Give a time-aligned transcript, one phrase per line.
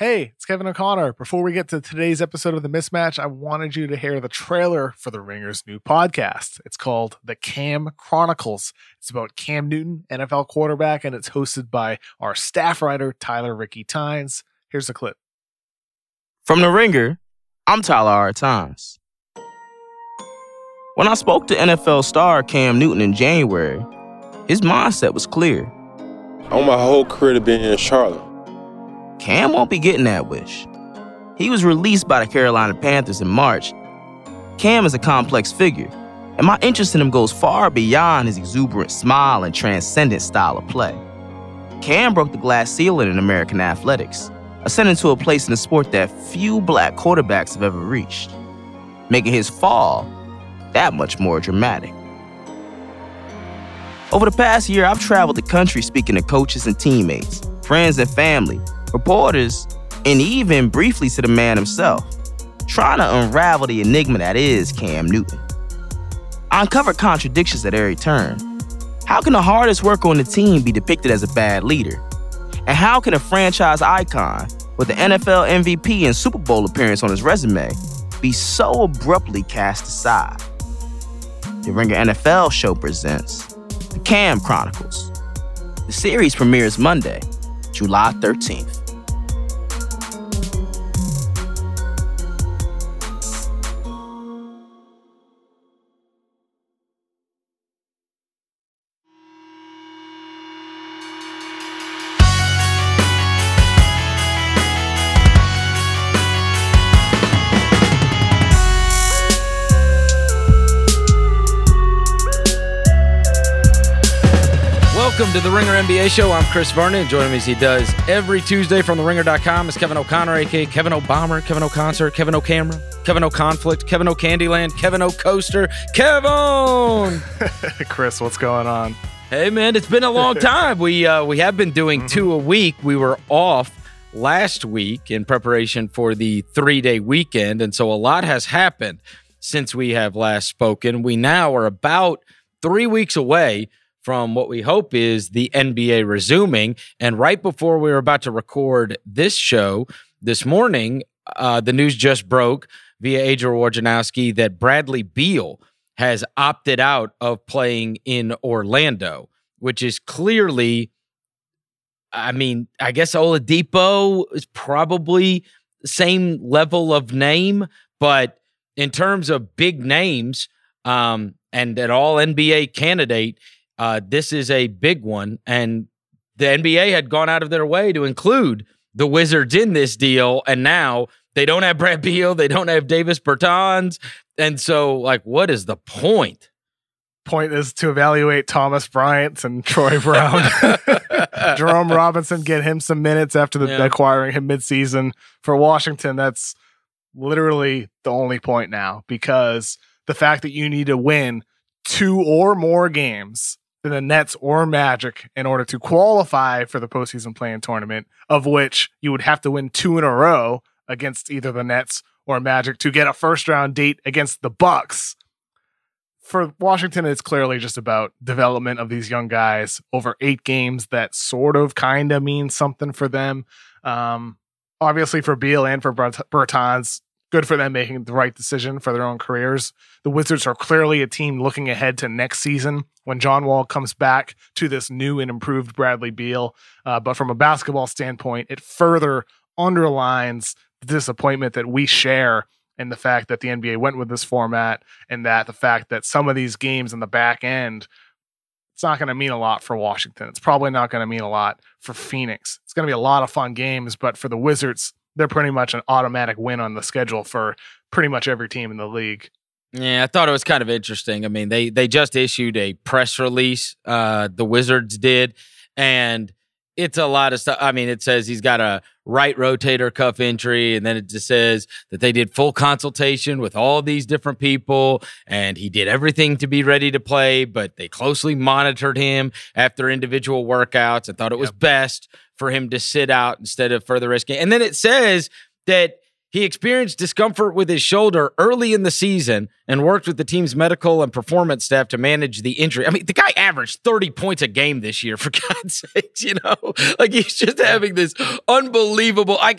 [0.00, 1.12] Hey, it's Kevin O'Connor.
[1.12, 4.28] Before we get to today's episode of The Mismatch, I wanted you to hear the
[4.28, 6.60] trailer for The Ringer's new podcast.
[6.66, 8.72] It's called The Cam Chronicles.
[8.98, 13.84] It's about Cam Newton, NFL quarterback, and it's hosted by our staff writer, Tyler Ricky
[13.84, 14.42] Tynes.
[14.68, 15.16] Here's the clip.
[16.44, 17.20] From The Ringer,
[17.68, 18.32] I'm Tyler R.
[18.32, 18.98] Tynes.
[20.96, 23.78] When I spoke to NFL star Cam Newton in January,
[24.48, 25.66] his mindset was clear.
[26.50, 28.33] I want my whole career to be in Charlotte.
[29.24, 30.66] Cam won't be getting that wish.
[31.38, 33.72] He was released by the Carolina Panthers in March.
[34.58, 35.88] Cam is a complex figure,
[36.36, 40.68] and my interest in him goes far beyond his exuberant smile and transcendent style of
[40.68, 40.94] play.
[41.80, 44.30] Cam broke the glass ceiling in American athletics,
[44.64, 48.30] ascending to a place in the sport that few black quarterbacks have ever reached,
[49.08, 50.06] making his fall
[50.74, 51.94] that much more dramatic.
[54.12, 58.10] Over the past year, I've traveled the country speaking to coaches and teammates, friends and
[58.10, 58.60] family
[58.94, 59.66] reporters,
[60.06, 62.02] and even briefly to the man himself,
[62.66, 65.38] trying to unravel the enigma that is Cam Newton.
[66.50, 68.38] I uncovered contradictions at every turn.
[69.06, 72.00] How can the hardest worker on the team be depicted as a bad leader?
[72.66, 77.10] And how can a franchise icon with the NFL MVP and Super Bowl appearance on
[77.10, 77.70] his resume
[78.22, 80.40] be so abruptly cast aside?
[81.64, 83.54] The Ringer NFL show presents
[83.88, 85.10] The Cam Chronicles.
[85.86, 87.20] The series premieres Monday,
[87.72, 88.83] July 13th.
[115.34, 116.30] To the Ringer NBA show.
[116.30, 117.08] I'm Chris Vernon.
[117.08, 120.92] Joining me as he does every Tuesday from the ringer.com is Kevin O'Connor, aka Kevin
[120.92, 127.20] O'Bomber, Kevin O'Concert, Kevin O'Camera, Kevin O'Conflict, Kevin O'Candyland, Kevin O'Coaster, Kevin.
[127.88, 128.92] Chris, what's going on?
[129.28, 130.78] Hey man, it's been a long time.
[130.78, 132.06] we uh, we have been doing Mm-hmm.
[132.08, 132.76] two a week.
[132.84, 133.72] We were off
[134.12, 139.00] last week in preparation for the three day weekend, and so a lot has happened
[139.40, 141.02] since we have last spoken.
[141.02, 142.20] We now are about
[142.62, 143.68] three weeks away
[144.04, 146.76] from what we hope is the NBA resuming.
[147.00, 149.88] And right before we were about to record this show
[150.20, 151.02] this morning,
[151.36, 152.68] uh, the news just broke
[153.00, 155.58] via Adrian Wojnarowski that Bradley Beal
[155.96, 160.90] has opted out of playing in Orlando, which is clearly,
[162.12, 165.44] I mean, I guess Oladipo is probably
[165.86, 167.66] same level of name,
[168.00, 168.38] but
[168.76, 170.48] in terms of big names
[170.84, 173.38] um, and an all NBA candidate,
[173.78, 175.38] uh, this is a big one.
[175.46, 175.88] And
[176.36, 180.42] the NBA had gone out of their way to include the Wizards in this deal.
[180.46, 183.98] And now they don't have Brad Beal, they don't have Davis Bertans.
[184.38, 186.50] And so, like, what is the point?
[187.24, 190.42] Point is to evaluate Thomas Bryant and Troy Brown.
[191.56, 193.84] Jerome Robinson, get him some minutes after the, Yeah.
[193.84, 195.12] acquiring him midseason
[195.42, 196.16] for Washington.
[196.16, 196.54] That's
[197.14, 201.42] literally the only point now because the fact that you need to win
[201.84, 206.88] two or more games than the Nets or Magic in order to qualify for the
[206.88, 211.30] postseason play-in tournament, of which you would have to win two in a row against
[211.30, 215.16] either the Nets or Magic to get a first round date against the Bucks.
[216.22, 220.86] For Washington, it's clearly just about development of these young guys over eight games.
[220.86, 223.44] That sort of kind of means something for them.
[223.84, 224.38] Um,
[224.80, 227.02] obviously, for Beal and for Bert- Bertans,
[227.34, 229.72] good for them making the right decision for their own careers.
[230.04, 233.92] The Wizards are clearly a team looking ahead to next season when John Wall comes
[233.92, 236.54] back to this new and improved Bradley Beal.
[236.86, 239.24] Uh, but from a basketball standpoint, it further
[239.58, 242.46] underlines the disappointment that we share
[242.78, 246.04] in the fact that the NBA went with this format and that the fact that
[246.04, 247.88] some of these games in the back end,
[248.74, 250.28] it's not going to mean a lot for Washington.
[250.28, 252.60] It's probably not going to mean a lot for Phoenix.
[252.62, 255.50] It's going to be a lot of fun games, but for the Wizards, they're pretty
[255.50, 257.56] much an automatic win on the schedule for
[257.90, 259.30] pretty much every team in the league.
[259.72, 261.24] Yeah, I thought it was kind of interesting.
[261.24, 263.74] I mean, they they just issued a press release.
[263.84, 265.34] Uh, the Wizards did,
[265.76, 266.32] and
[266.76, 267.58] it's a lot of stuff.
[267.60, 271.26] I mean, it says he's got a right rotator cuff injury, and then it just
[271.26, 276.36] says that they did full consultation with all these different people, and he did everything
[276.38, 281.32] to be ready to play, but they closely monitored him after individual workouts and thought
[281.32, 284.36] it was best for him to sit out instead of further risking.
[284.38, 285.30] And then it says
[285.66, 285.98] that
[286.30, 290.56] He experienced discomfort with his shoulder early in the season and worked with the team's
[290.56, 292.88] medical and performance staff to manage the injury.
[292.88, 296.34] I mean, the guy averaged 30 points a game this year, for God's sakes, you
[296.42, 296.74] know?
[296.98, 298.14] Like he's just having this
[298.48, 299.38] unbelievable.
[299.40, 299.54] I,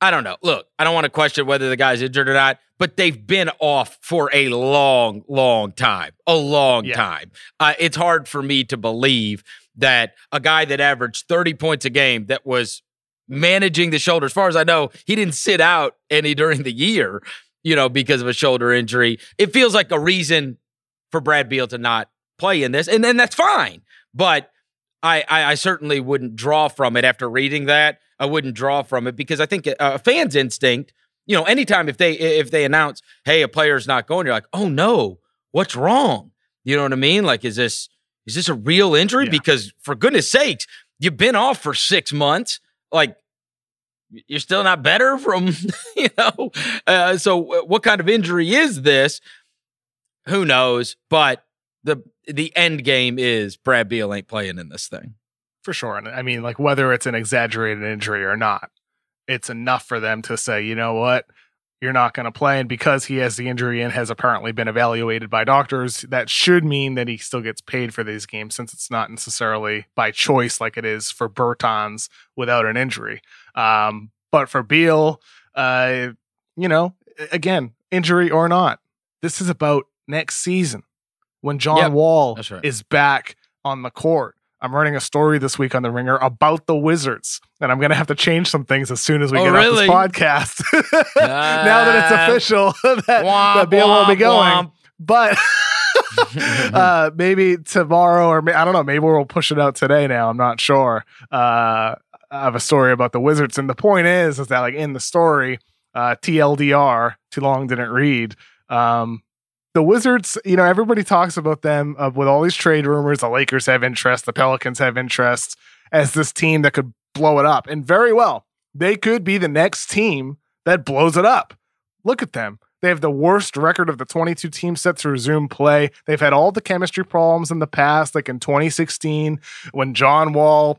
[0.00, 0.36] I don't know.
[0.42, 3.50] Look, I don't want to question whether the guy's injured or not, but they've been
[3.58, 6.12] off for a long, long time.
[6.26, 6.96] A long Yeah.
[6.96, 7.30] time.
[7.60, 9.42] Uh, it's hard for me to believe
[9.76, 12.82] that a guy that averaged 30 points a game that was
[13.28, 14.26] managing the shoulder.
[14.26, 17.22] As far as I know, he didn't sit out any during the year,
[17.62, 19.18] you know, because of a shoulder injury.
[19.38, 20.58] It feels like a reason
[21.10, 23.82] for Brad Beal to not play in this, and then that's fine.
[24.14, 24.50] But
[25.02, 28.00] I, I, I certainly wouldn't draw from it after reading that.
[28.18, 30.92] I wouldn't draw from it because I think a, a fan's instinct,
[31.26, 34.46] you know, anytime if they if they announce, hey, a player's not going, you're like,
[34.52, 35.18] oh no,
[35.50, 36.30] what's wrong?
[36.64, 37.24] You know what I mean?
[37.24, 37.88] Like, is this
[38.26, 39.24] is this a real injury?
[39.24, 39.30] Yeah.
[39.30, 40.66] Because for goodness sakes,
[40.98, 42.60] you've been off for six months
[42.92, 43.16] like
[44.28, 45.48] you're still not better from
[45.96, 46.50] you know
[46.86, 49.20] uh, so what kind of injury is this
[50.26, 51.44] who knows but
[51.82, 55.14] the the end game is brad beal ain't playing in this thing
[55.66, 55.98] for sure.
[55.98, 58.70] And I mean, like whether it's an exaggerated injury or not,
[59.26, 61.26] it's enough for them to say, you know what,
[61.80, 62.58] you're not going to play.
[62.58, 66.64] And because he has the injury and has apparently been evaluated by doctors, that should
[66.64, 70.60] mean that he still gets paid for these games since it's not necessarily by choice
[70.60, 73.20] like it is for Bertans without an injury.
[73.54, 75.20] Um, but for Beal,
[75.54, 76.08] uh,
[76.56, 76.94] you know,
[77.30, 78.80] again, injury or not,
[79.22, 80.82] this is about next season
[81.40, 82.64] when John Yep, Wall right.
[82.64, 84.35] is back on the court.
[84.66, 87.90] I'm writing a story this week on the Ringer about the Wizards, and I'm going
[87.90, 89.86] to have to change some things as soon as we Oh, get really?
[89.88, 90.62] off this podcast.
[91.16, 94.72] now that it's official that, Womp, that Beal will be going, womp.
[94.98, 95.38] but
[96.74, 98.82] uh, maybe tomorrow or may- I don't know.
[98.82, 100.08] Maybe we'll push it out today.
[100.08, 101.04] Now I'm not sure.
[101.30, 101.94] Uh,
[102.28, 104.94] I have a story about the Wizards, and the point is, is that like in
[104.94, 105.60] the story,
[105.94, 108.34] uh, TLDR, too long didn't read.
[108.68, 109.22] Um,
[109.76, 113.18] the Wizards, you know, everybody talks about them uh, with all these trade rumors.
[113.18, 115.54] The Lakers have interest, the Pelicans have interest
[115.92, 119.48] as this team that could blow it up, and very well, they could be the
[119.48, 121.52] next team that blows it up.
[122.04, 122.58] Look at them.
[122.80, 125.90] They have the worst record of the 22 teams set to resume play.
[126.06, 129.38] They've had all the chemistry problems in the past, like in 2016
[129.72, 130.78] when John Wall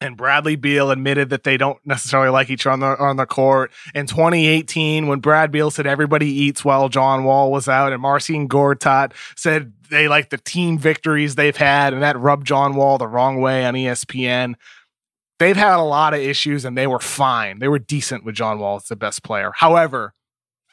[0.00, 3.26] and Bradley Beal admitted that they don't necessarily like each other on the, on the
[3.26, 3.72] court.
[3.94, 8.48] In 2018, when Brad Beal said everybody eats while John Wall was out, and Marcin
[8.48, 13.08] Gortat said they like the team victories they've had, and that rubbed John Wall the
[13.08, 14.54] wrong way on ESPN.
[15.38, 17.58] They've had a lot of issues, and they were fine.
[17.58, 19.52] They were decent with John Wall as the best player.
[19.54, 20.14] However,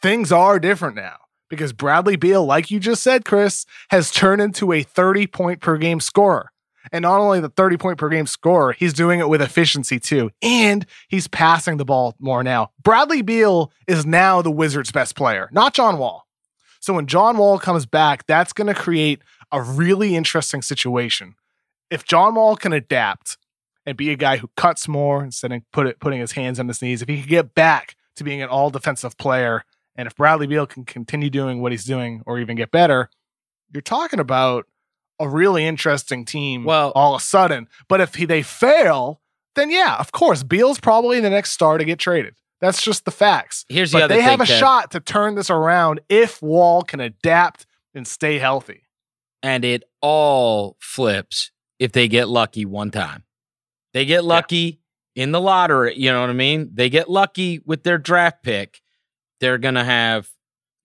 [0.02, 1.18] things are different now
[1.50, 5.78] because Bradley Beal, like you just said, Chris, has turned into a 30 point per
[5.78, 6.52] game scorer.
[6.92, 10.32] And not only the 30 point per game scorer, he's doing it with efficiency too.
[10.42, 12.72] And he's passing the ball more now.
[12.82, 16.26] Bradley Beal is now the Wizards' best player, not John Wall.
[16.80, 19.22] So when John Wall comes back, that's going to create
[19.52, 21.36] a really interesting situation.
[21.90, 23.38] If John Wall can adapt
[23.86, 26.68] and be a guy who cuts more instead of put it, putting his hands on
[26.68, 29.64] his knees, if he can get back to being an all defensive player,
[29.96, 33.10] and if Bradley Beal can continue doing what he's doing or even get better,
[33.74, 34.66] you're talking about
[35.20, 37.68] a really interesting team Well- all of a sudden.
[37.88, 39.22] But if he, they fail,
[39.56, 42.36] then yeah, of course, Beal's probably the next star to get traded.
[42.62, 43.66] That's just the facts.
[43.70, 44.60] here's the But other they thing have a Kev.
[44.60, 48.82] shot to turn this around if Wall can adapt and stay healthy.
[49.44, 53.24] and it all flips if they get lucky one time.
[53.94, 54.80] They get lucky
[55.16, 56.72] in the lottery, you know what I mean?
[56.74, 58.82] They get lucky with their draft pick.
[59.40, 60.28] They're going to have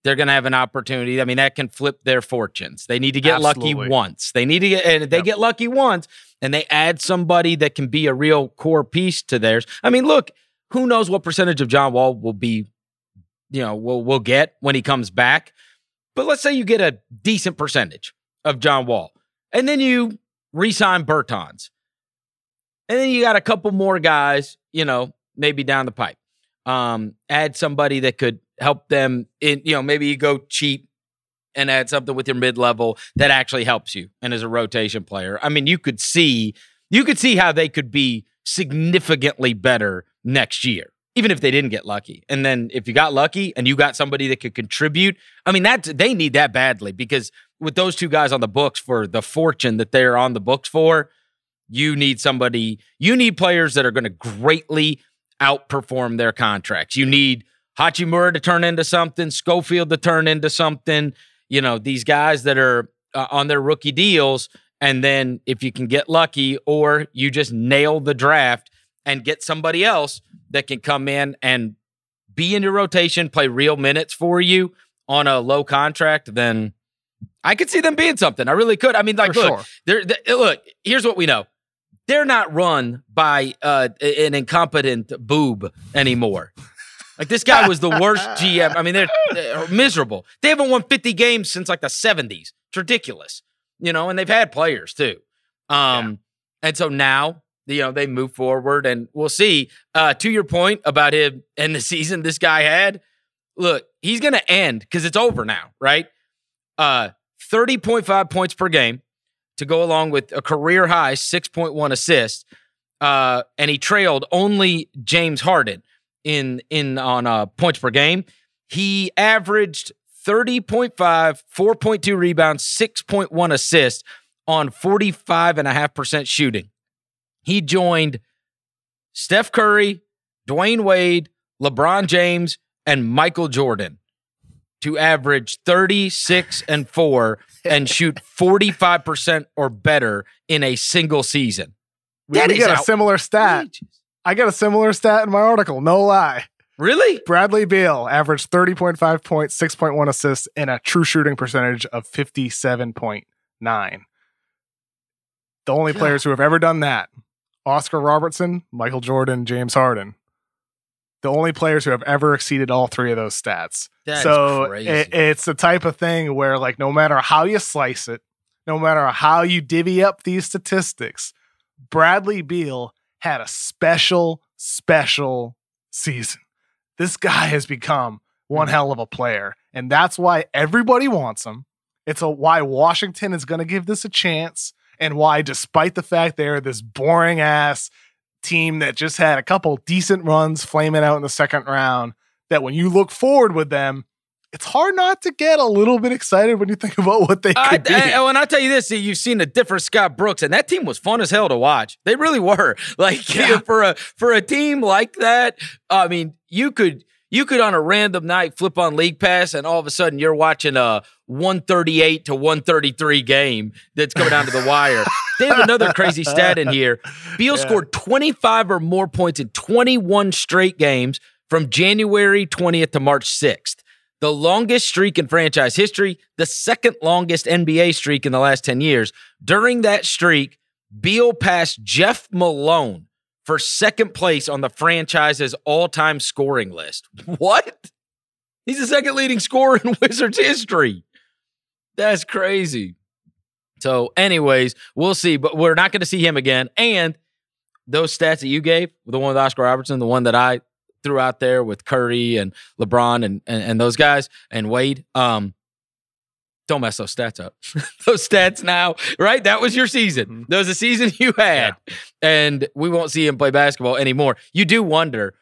[0.03, 1.21] they're going to have an opportunity.
[1.21, 2.85] I mean, that can flip their fortunes.
[2.87, 3.73] They need to get Absolutely.
[3.75, 4.31] lucky once.
[4.31, 5.25] They need to get and if they Yep.
[5.25, 6.07] get lucky once
[6.41, 9.65] and they add somebody that can be a real core piece to theirs.
[9.83, 10.31] I mean, look,
[10.71, 12.67] who knows what percentage of John Wall will be
[13.53, 15.51] you know, will will get when he comes back.
[16.15, 18.13] But let's say you get a decent percentage
[18.45, 19.11] of John Wall.
[19.51, 20.17] And then you
[20.53, 21.69] re-sign Bertans.
[22.87, 26.17] And then you got a couple more guys, you know, maybe down the pipe.
[26.65, 30.87] Um, add somebody that could help them in, you know, maybe you go cheap
[31.55, 35.39] and add something with your mid-level that actually helps you and is a rotation player.
[35.41, 36.53] I mean, you could see
[36.91, 41.69] you could see how they could be significantly better next year, even if they didn't
[41.71, 42.23] get lucky.
[42.27, 45.63] And then if you got lucky and you got somebody that could contribute, I mean,
[45.63, 49.21] that they need that badly because with those two guys on the books for the
[49.21, 51.09] fortune that they're on the books for,
[51.69, 54.99] you need somebody, you need players that are going to greatly
[55.41, 56.95] outperform their contracts.
[56.95, 57.43] You need
[57.77, 61.13] Hachimura to turn into something, Schofield to turn into something,
[61.49, 64.49] you know, these guys that are uh, on their rookie deals.
[64.79, 68.69] And then if you can get lucky or you just nail the draft
[69.05, 71.75] and get somebody else that can come in and
[72.33, 74.73] be in your rotation, play real minutes for you
[75.07, 76.73] on a low contract, then
[77.43, 78.47] I could see them being something.
[78.47, 78.95] I really could.
[78.95, 80.03] I mean, like, For look, sure.
[80.05, 80.61] they look.
[80.83, 81.45] Here's what we know:
[82.11, 86.51] they're not run by uh, an incompetent boob anymore.
[87.17, 88.75] Like this guy was the worst GM.
[88.75, 90.25] I mean, they're, they're miserable.
[90.41, 92.51] They haven't won 50 games since like the 70s.
[92.69, 93.43] It's ridiculous,
[93.79, 94.09] you know.
[94.09, 95.17] And they've had players too.
[95.69, 96.19] Um,
[96.61, 99.69] and so now you know they move forward, and we'll see.
[99.95, 102.99] Uh, to your point about him and the season this guy had,
[103.55, 106.07] look, he's going to end because it's over now, right?
[106.77, 107.09] Uh,
[107.53, 109.01] 30.5 points per game
[109.61, 112.45] to go along with a career high 6.1 assists.
[112.99, 115.83] Uh, and he trailed only James Harden
[116.23, 118.25] in in on uh, points per game.
[118.67, 119.91] He averaged
[120.25, 124.03] 30.5, 4.2 rebounds, 6.1 assists
[124.47, 126.69] on 45.5% shooting.
[127.43, 128.19] He joined
[129.13, 130.01] Steph Curry,
[130.47, 131.29] Dwyane Wade,
[131.61, 133.99] LeBron James, and Michael Jordan
[134.81, 141.73] to average 36 and 4 and shoot 45% or better in a single season.
[142.27, 143.67] We, That we is got a similar stat.
[144.23, 145.81] I got a similar stat in my article.
[145.81, 146.45] No lie.
[146.77, 147.21] Really?
[147.25, 154.01] Bradley Beal averaged 30.5 points, 6.1 assists, and a true shooting percentage of 57.9.
[155.65, 155.99] The only God.
[155.99, 157.09] players who have ever done that
[157.65, 160.15] Oscar Robertson, Michael Jordan, James Harden.
[161.21, 163.89] The only players who have ever exceeded all three of those stats.
[164.05, 168.07] That so it, it's the type of thing where, like, no matter how you slice
[168.07, 168.21] it,
[168.65, 171.33] no matter how you divvy up these statistics,
[171.89, 175.55] Bradley Beal had a special, special
[175.91, 176.41] season.
[176.97, 178.71] This guy has become one Mhm.
[178.71, 181.65] hell of a player, and that's why everybody wants him.
[182.05, 186.03] It's a why Washington is going to give this a chance, and why, despite the
[186.03, 187.89] fact they're this boring ass
[188.41, 192.13] team that just had a couple decent runs flaming out in the second round,
[192.49, 194.05] that when you look forward with them,
[194.53, 197.53] it's hard not to get a little bit excited when you think about what they
[197.55, 197.93] I, could be.
[197.93, 200.83] I- and I tell you this: you've seen a different Scott Brooks, and that team
[200.83, 201.97] was fun as hell to watch.
[202.03, 202.75] They really were.
[202.97, 203.59] Like Yeah.
[203.59, 205.57] for a for a team like that,
[205.89, 209.65] I mean, you could you could on a random night flip on League Pass, and
[209.65, 214.51] all of a sudden you're watching a 138 to 133 game that's coming down to
[214.51, 215.05] the wire.
[215.41, 216.99] They have another crazy stat in here.
[217.37, 217.61] Beal Yeah.
[217.61, 221.19] scored 25 or more points in 21 straight games
[221.49, 223.77] from January 20th to March 6th.
[224.21, 228.79] The longest streak in franchise history, the second longest NBA streak in the last 10
[228.79, 229.11] years.
[229.43, 230.59] During that streak,
[230.97, 233.07] Beal passed Jeff Malone
[233.45, 237.07] for second place on the franchise's all time scoring list.
[237.25, 237.89] What?
[238.67, 241.03] He's the second leading scorer in Wizards history.
[241.97, 242.95] That's crazy.
[243.81, 246.69] So, anyways, we'll see, but we're not going to see him again.
[246.77, 247.17] And
[247.87, 250.61] those stats that you gave, the one with Oscar Robertson, the one that I
[251.03, 255.53] threw out there with Curry and LeBron and and, and those guys and Wade, um,
[256.67, 257.55] don't mess those stats up.
[258.05, 259.43] those stats now, right?
[259.43, 260.27] That was your season.
[260.27, 260.47] Mhm.
[260.47, 261.75] That was a season you had,
[262.21, 264.37] and we won't see him play basketball anymore.
[264.53, 265.33] You do wonder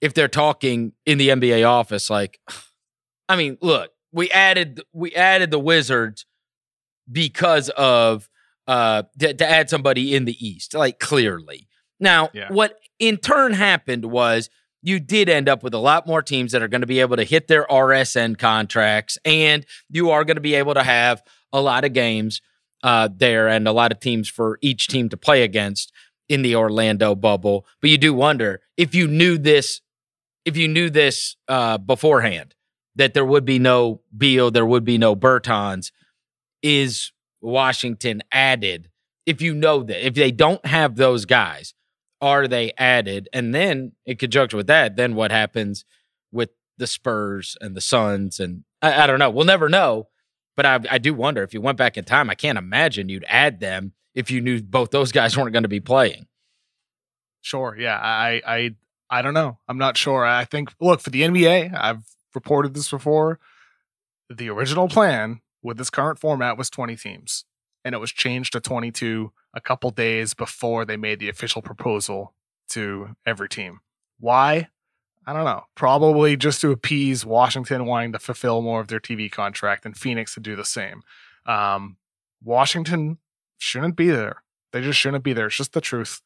[0.00, 2.40] if they're talking in the NBA office, like,
[3.28, 6.26] I mean, look, we added we added the Wizards
[7.10, 8.28] because of
[8.66, 11.68] uh to, to add somebody in the East, like clearly.
[11.98, 12.48] Now, Yeah.
[12.50, 14.50] what in turn happened was
[14.82, 17.16] you did end up with a lot more teams that are going to be able
[17.16, 21.60] to hit their RSN contracts, and you are going to be able to have a
[21.60, 22.40] lot of games
[22.82, 25.92] uh, there and a lot of teams for each team to play against
[26.28, 27.64] in the Orlando bubble.
[27.80, 29.80] But you do wonder if you knew this,
[30.44, 32.54] if you knew this uh, beforehand,
[32.96, 35.92] that there would be no Beal, there would be no Bertans.
[36.62, 38.88] Is Washington added?
[39.26, 41.74] If you know that, if they don't have those guys,
[42.20, 43.28] are they added?
[43.32, 45.84] And then in conjunction with that, then what happens
[46.30, 48.40] with the Spurs and the Suns?
[48.40, 49.30] And I, I don't know.
[49.30, 50.08] We'll never know.
[50.54, 53.24] But I, I do wonder if you went back in time, I can't imagine you'd
[53.26, 56.26] add them if you knew both those guys weren't going to be playing.
[57.40, 57.76] Sure.
[57.78, 57.96] Yeah.
[57.96, 58.74] I, I,
[59.10, 59.58] I don't know.
[59.66, 60.24] I'm not sure.
[60.24, 62.02] I think, look, for the NBA, I've
[62.34, 63.40] reported this before.
[64.30, 67.44] The original plan with this current format was 20 teams,
[67.84, 72.34] and it was changed to 22 a couple days before they made the official proposal
[72.70, 73.80] to every team.
[74.18, 74.68] Why?
[75.26, 75.64] I don't know.
[75.74, 80.34] Probably just to appease Washington wanting to fulfill more of their TV contract and Phoenix
[80.34, 81.02] to do the same.
[81.46, 81.96] Um,
[82.42, 83.18] Washington
[83.58, 84.42] shouldn't be there.
[84.72, 85.46] They just shouldn't be there.
[85.46, 86.22] It's just the truth.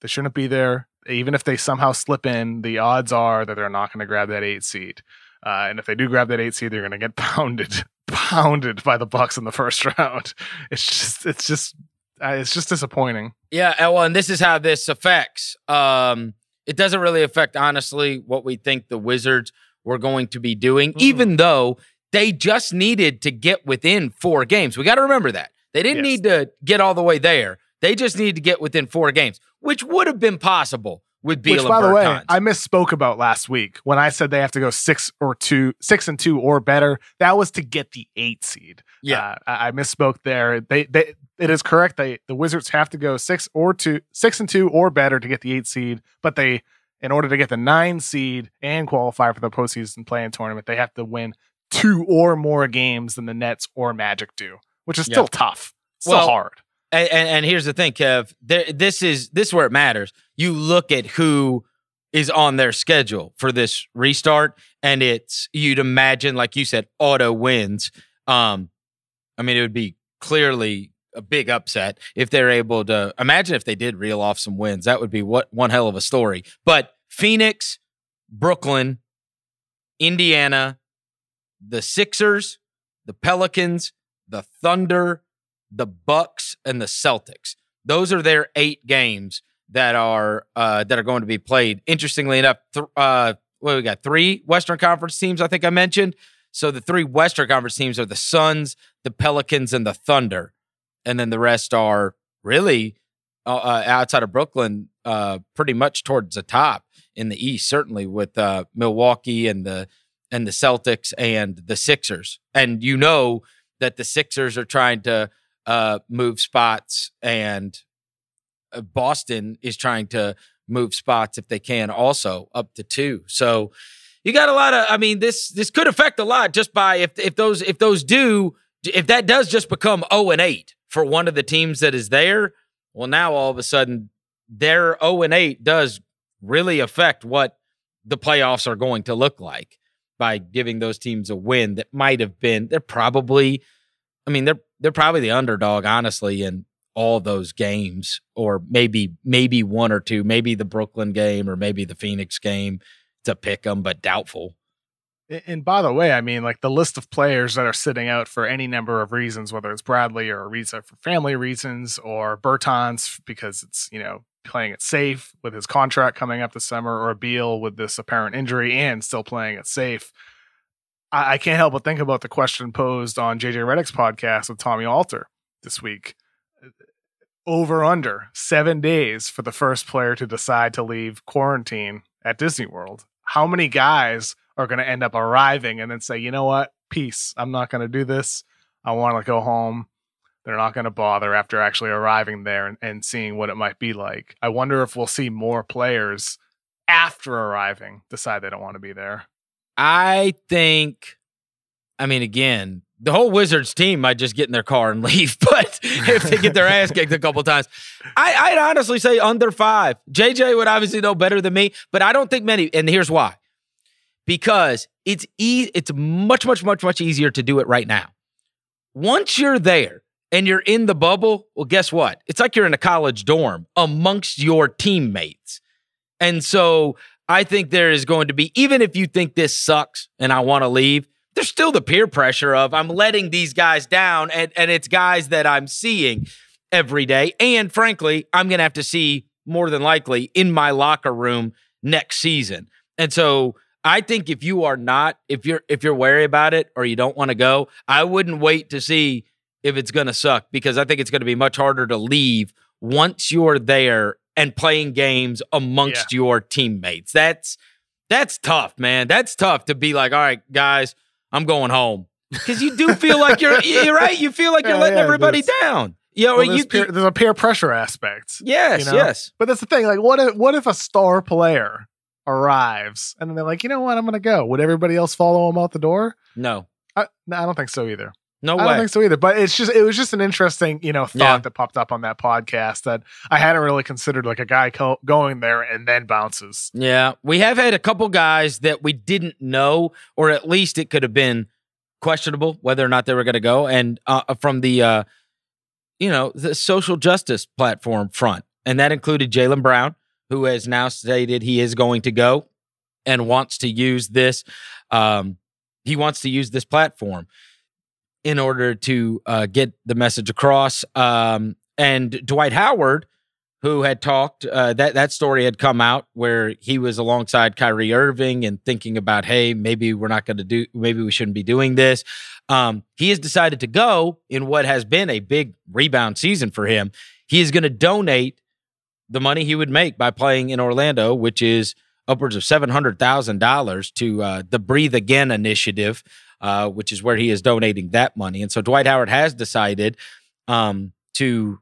[0.00, 0.88] They shouldn't be there.
[1.08, 4.28] Even if they somehow slip in, the odds are that they're not going to grab
[4.28, 5.02] that eight seed.
[5.44, 7.84] Uh, and if they do grab that eight seed, they're going to get pounded,
[8.16, 10.32] pounded by the Bucks in the first round.
[10.70, 11.76] It's just, it's just,
[12.24, 13.32] uh, it's just disappointing.
[13.50, 15.54] Yeah, and well, and this is how this affects.
[15.68, 16.32] Um,
[16.66, 19.52] It doesn't really affect, honestly, what we think the Wizards
[19.84, 21.00] were going to be doing, mm.
[21.00, 21.76] even though
[22.12, 24.78] they just needed to get within four games.
[24.78, 25.50] We got to remember that.
[25.74, 26.12] They didn't yes.
[26.12, 27.58] need to get all the way there.
[27.82, 31.56] They just needed to get within four games, which would have been possible with Beal.
[31.56, 34.60] Which, by the way, I misspoke about last week when I said they have to
[34.60, 36.98] go six or two, six and two or better.
[37.18, 38.82] That was to get the eight seed.
[39.02, 40.60] Yeah, uh, I, misspoke there.
[40.60, 41.96] They, they, it is correct.
[41.96, 45.28] They, the Wizards have to go six or two, six and two or better to
[45.28, 46.00] get the eight seed.
[46.22, 46.62] But they,
[47.00, 50.76] in order to get the nine seed and qualify for the postseason play-in tournament, they
[50.76, 51.34] have to win
[51.70, 55.30] two or more games than the Nets or Magic do, which is still yep.
[55.30, 55.74] tough.
[55.98, 56.52] Still well, hard.
[56.92, 58.32] And, and, and, here's the thing, Kev.
[58.40, 60.12] There, this is this is where it matters.
[60.36, 61.64] You look at who
[62.12, 67.32] is on their schedule for this restart, and it's you'd imagine, like you said, auto
[67.32, 67.90] wins.
[68.26, 68.70] Um,
[69.36, 73.12] I mean, it would be clearly a big upset if they're able to.
[73.18, 74.84] Imagine if they did reel off some wins.
[74.84, 76.44] That would be what one hell of a story.
[76.64, 77.78] But Phoenix,
[78.30, 78.98] Brooklyn,
[79.98, 80.78] Indiana,
[81.66, 82.58] the Sixers,
[83.06, 83.92] the Pelicans,
[84.28, 85.22] the Thunder,
[85.70, 87.56] the Bucks, and the Celtics.
[87.84, 91.80] Those are their eight games that are uh, that are going to be played.
[91.86, 95.40] Interestingly enough, th- uh, what we got three Western Conference teams.
[95.40, 96.14] I think I mentioned.
[96.52, 100.54] So the three Western Conference teams are the Suns, the Pelicans, and the Thunder,
[101.04, 102.96] and then the rest are really
[103.44, 107.68] uh, uh outside of Brooklyn, uh, pretty much towards the top in the East.
[107.68, 109.88] Certainly with uh, Milwaukee and the
[110.30, 113.42] and the Celtics and the Sixers, and you know
[113.78, 115.30] that the Sixers are trying to
[115.66, 117.78] uh, move spots, and
[118.72, 120.36] uh, Boston is trying to
[120.68, 123.22] move spots if they can, also up to two.
[123.26, 123.72] So
[124.24, 124.86] you got a lot of.
[124.88, 128.04] I mean, this this could affect a lot just by if if those if those
[128.04, 128.54] do
[128.84, 131.94] if that does just become zero oh and eight for one of the teams that
[131.94, 132.52] is there.
[132.92, 134.10] Well, now all of a sudden
[134.48, 136.00] their zero oh and eight does
[136.42, 137.58] really affect what
[138.04, 139.78] the playoffs are going to look like
[140.18, 142.68] by giving those teams a win that might have been.
[142.68, 143.62] They're probably
[144.26, 146.64] I mean, they're they're probably the underdog, honestly, in
[146.94, 151.84] all those games, or maybe maybe one or two, maybe the Brooklyn game or maybe
[151.84, 152.80] the Phoenix game
[153.24, 154.56] to pick them, but doubtful.
[155.28, 158.28] And by the way, I mean, like the list of players that are sitting out
[158.28, 163.20] for any number of reasons, whether it's Bradley or Ariza for family reasons or Bertans
[163.26, 167.14] because it's, you know, playing it safe with his contract coming up this summer or
[167.14, 170.12] Beal with this apparent injury and still playing it safe.
[171.12, 174.58] I, I can't help but think about the question posed on JJ Redick's podcast with
[174.58, 175.28] Tommy Alter
[175.62, 176.14] this week.
[177.46, 182.66] Over under seven days for the first player to decide to leave quarantine at Disney
[182.66, 183.04] World.
[183.22, 186.72] How many guys are going to end up arriving and then say, you know what,
[186.90, 188.42] peace, I'm not going to do this.
[188.84, 189.86] I want to go home.
[190.44, 193.78] They're not going to bother after actually arriving there and, and seeing what it might
[193.78, 194.36] be like.
[194.40, 196.38] I wonder if we'll see more players
[196.88, 199.24] after arriving decide they don't want to be there.
[199.76, 201.16] I think,
[201.98, 205.38] I mean, again, the whole Wizards team might just get in their car and leave,
[205.40, 207.68] but if they get their ass kicked a couple times,
[208.16, 209.96] I, would honestly say under five.
[210.10, 212.72] JJ would obviously know better than me, but I don't think many.
[212.72, 213.36] And here's why:
[214.26, 218.08] because it's e- it's much, much, much, much easier to do it right now.
[218.94, 222.22] Once you're there and you're in the bubble, well, guess what?
[222.26, 225.60] It's like you're in a college dorm amongst your teammates,
[226.18, 226.96] and so
[227.28, 230.40] I think there is going to be, even if you think this sucks and I
[230.40, 234.50] want to leave, there's still the peer pressure of I'm letting these guys down, and,
[234.56, 236.26] and it's guys that I'm seeing
[236.72, 237.34] every day.
[237.38, 241.52] And frankly, I'm going to have to see more than likely in my locker room
[241.82, 242.68] next season.
[242.98, 246.70] And so I think if you are not, if you're if you're wary about it
[246.74, 249.26] or you don't want to go, I wouldn't wait to see
[249.62, 251.96] if it's going to suck because I think it's going to be much harder to
[251.96, 256.16] leave once you're there and playing games amongst yeah.
[256.16, 257.12] your teammates.
[257.12, 257.56] That's
[258.08, 259.08] that's tough, man.
[259.08, 260.94] That's tough to be like, all right, guys,
[261.32, 264.18] I'm going home because you do feel like you're you're right.
[264.18, 265.96] You feel like you're yeah, letting yeah, everybody down.
[266.12, 268.40] You know, well, there's, you, peer, there's a peer pressure aspect.
[268.40, 268.96] Yes, you know?
[268.96, 269.32] yes.
[269.38, 269.86] But that's the thing.
[269.86, 271.88] Like, what if what if a star player
[272.26, 274.44] arrives and then they're like, you know what, I'm gonna go.
[274.46, 276.16] Would everybody else follow him out the door?
[276.34, 278.12] No, I, no, I don't think so either.
[278.42, 278.68] No I way.
[278.68, 279.16] don't think so either.
[279.16, 281.38] But it's just it was just an interesting, you know, thought yeah.
[281.38, 284.98] that popped up on that podcast that I hadn't really considered like a guy co-
[285.04, 286.70] going there and then bounces.
[286.74, 287.14] Yeah.
[287.22, 291.02] We have had a couple guys that we didn't know or at least it could
[291.02, 291.46] have been
[292.02, 295.04] questionable whether or not they were going to go and uh, from the uh
[295.98, 298.44] you know, the social justice platform front.
[298.66, 299.94] And that included Jaylen Brown,
[300.28, 302.48] who has now stated he is going to go
[303.06, 304.44] and wants to use this
[304.90, 305.38] um
[305.84, 307.26] he wants to use this platform
[308.26, 310.84] in order to uh, get the message across.
[310.94, 313.06] Um, and Dwight Howard
[313.62, 317.92] who had talked uh, that that story had come out where he was alongside Kyrie
[317.92, 321.42] Irving and thinking about, hey, maybe we're not going to do, maybe we shouldn't be
[321.42, 322.04] doing this.
[322.48, 326.66] Um, he has decided to go in what has been a big rebound season for
[326.66, 326.92] him.
[327.26, 328.40] He is going to donate
[329.08, 331.74] the money he would make by playing in Orlando, which is
[332.06, 336.04] upwards of seven hundred thousand dollars to uh, the Breathe Again initiative,
[336.40, 338.42] uh, which is where he is donating that money.
[338.42, 339.96] And so Dwight Howard has decided
[340.48, 341.60] um, to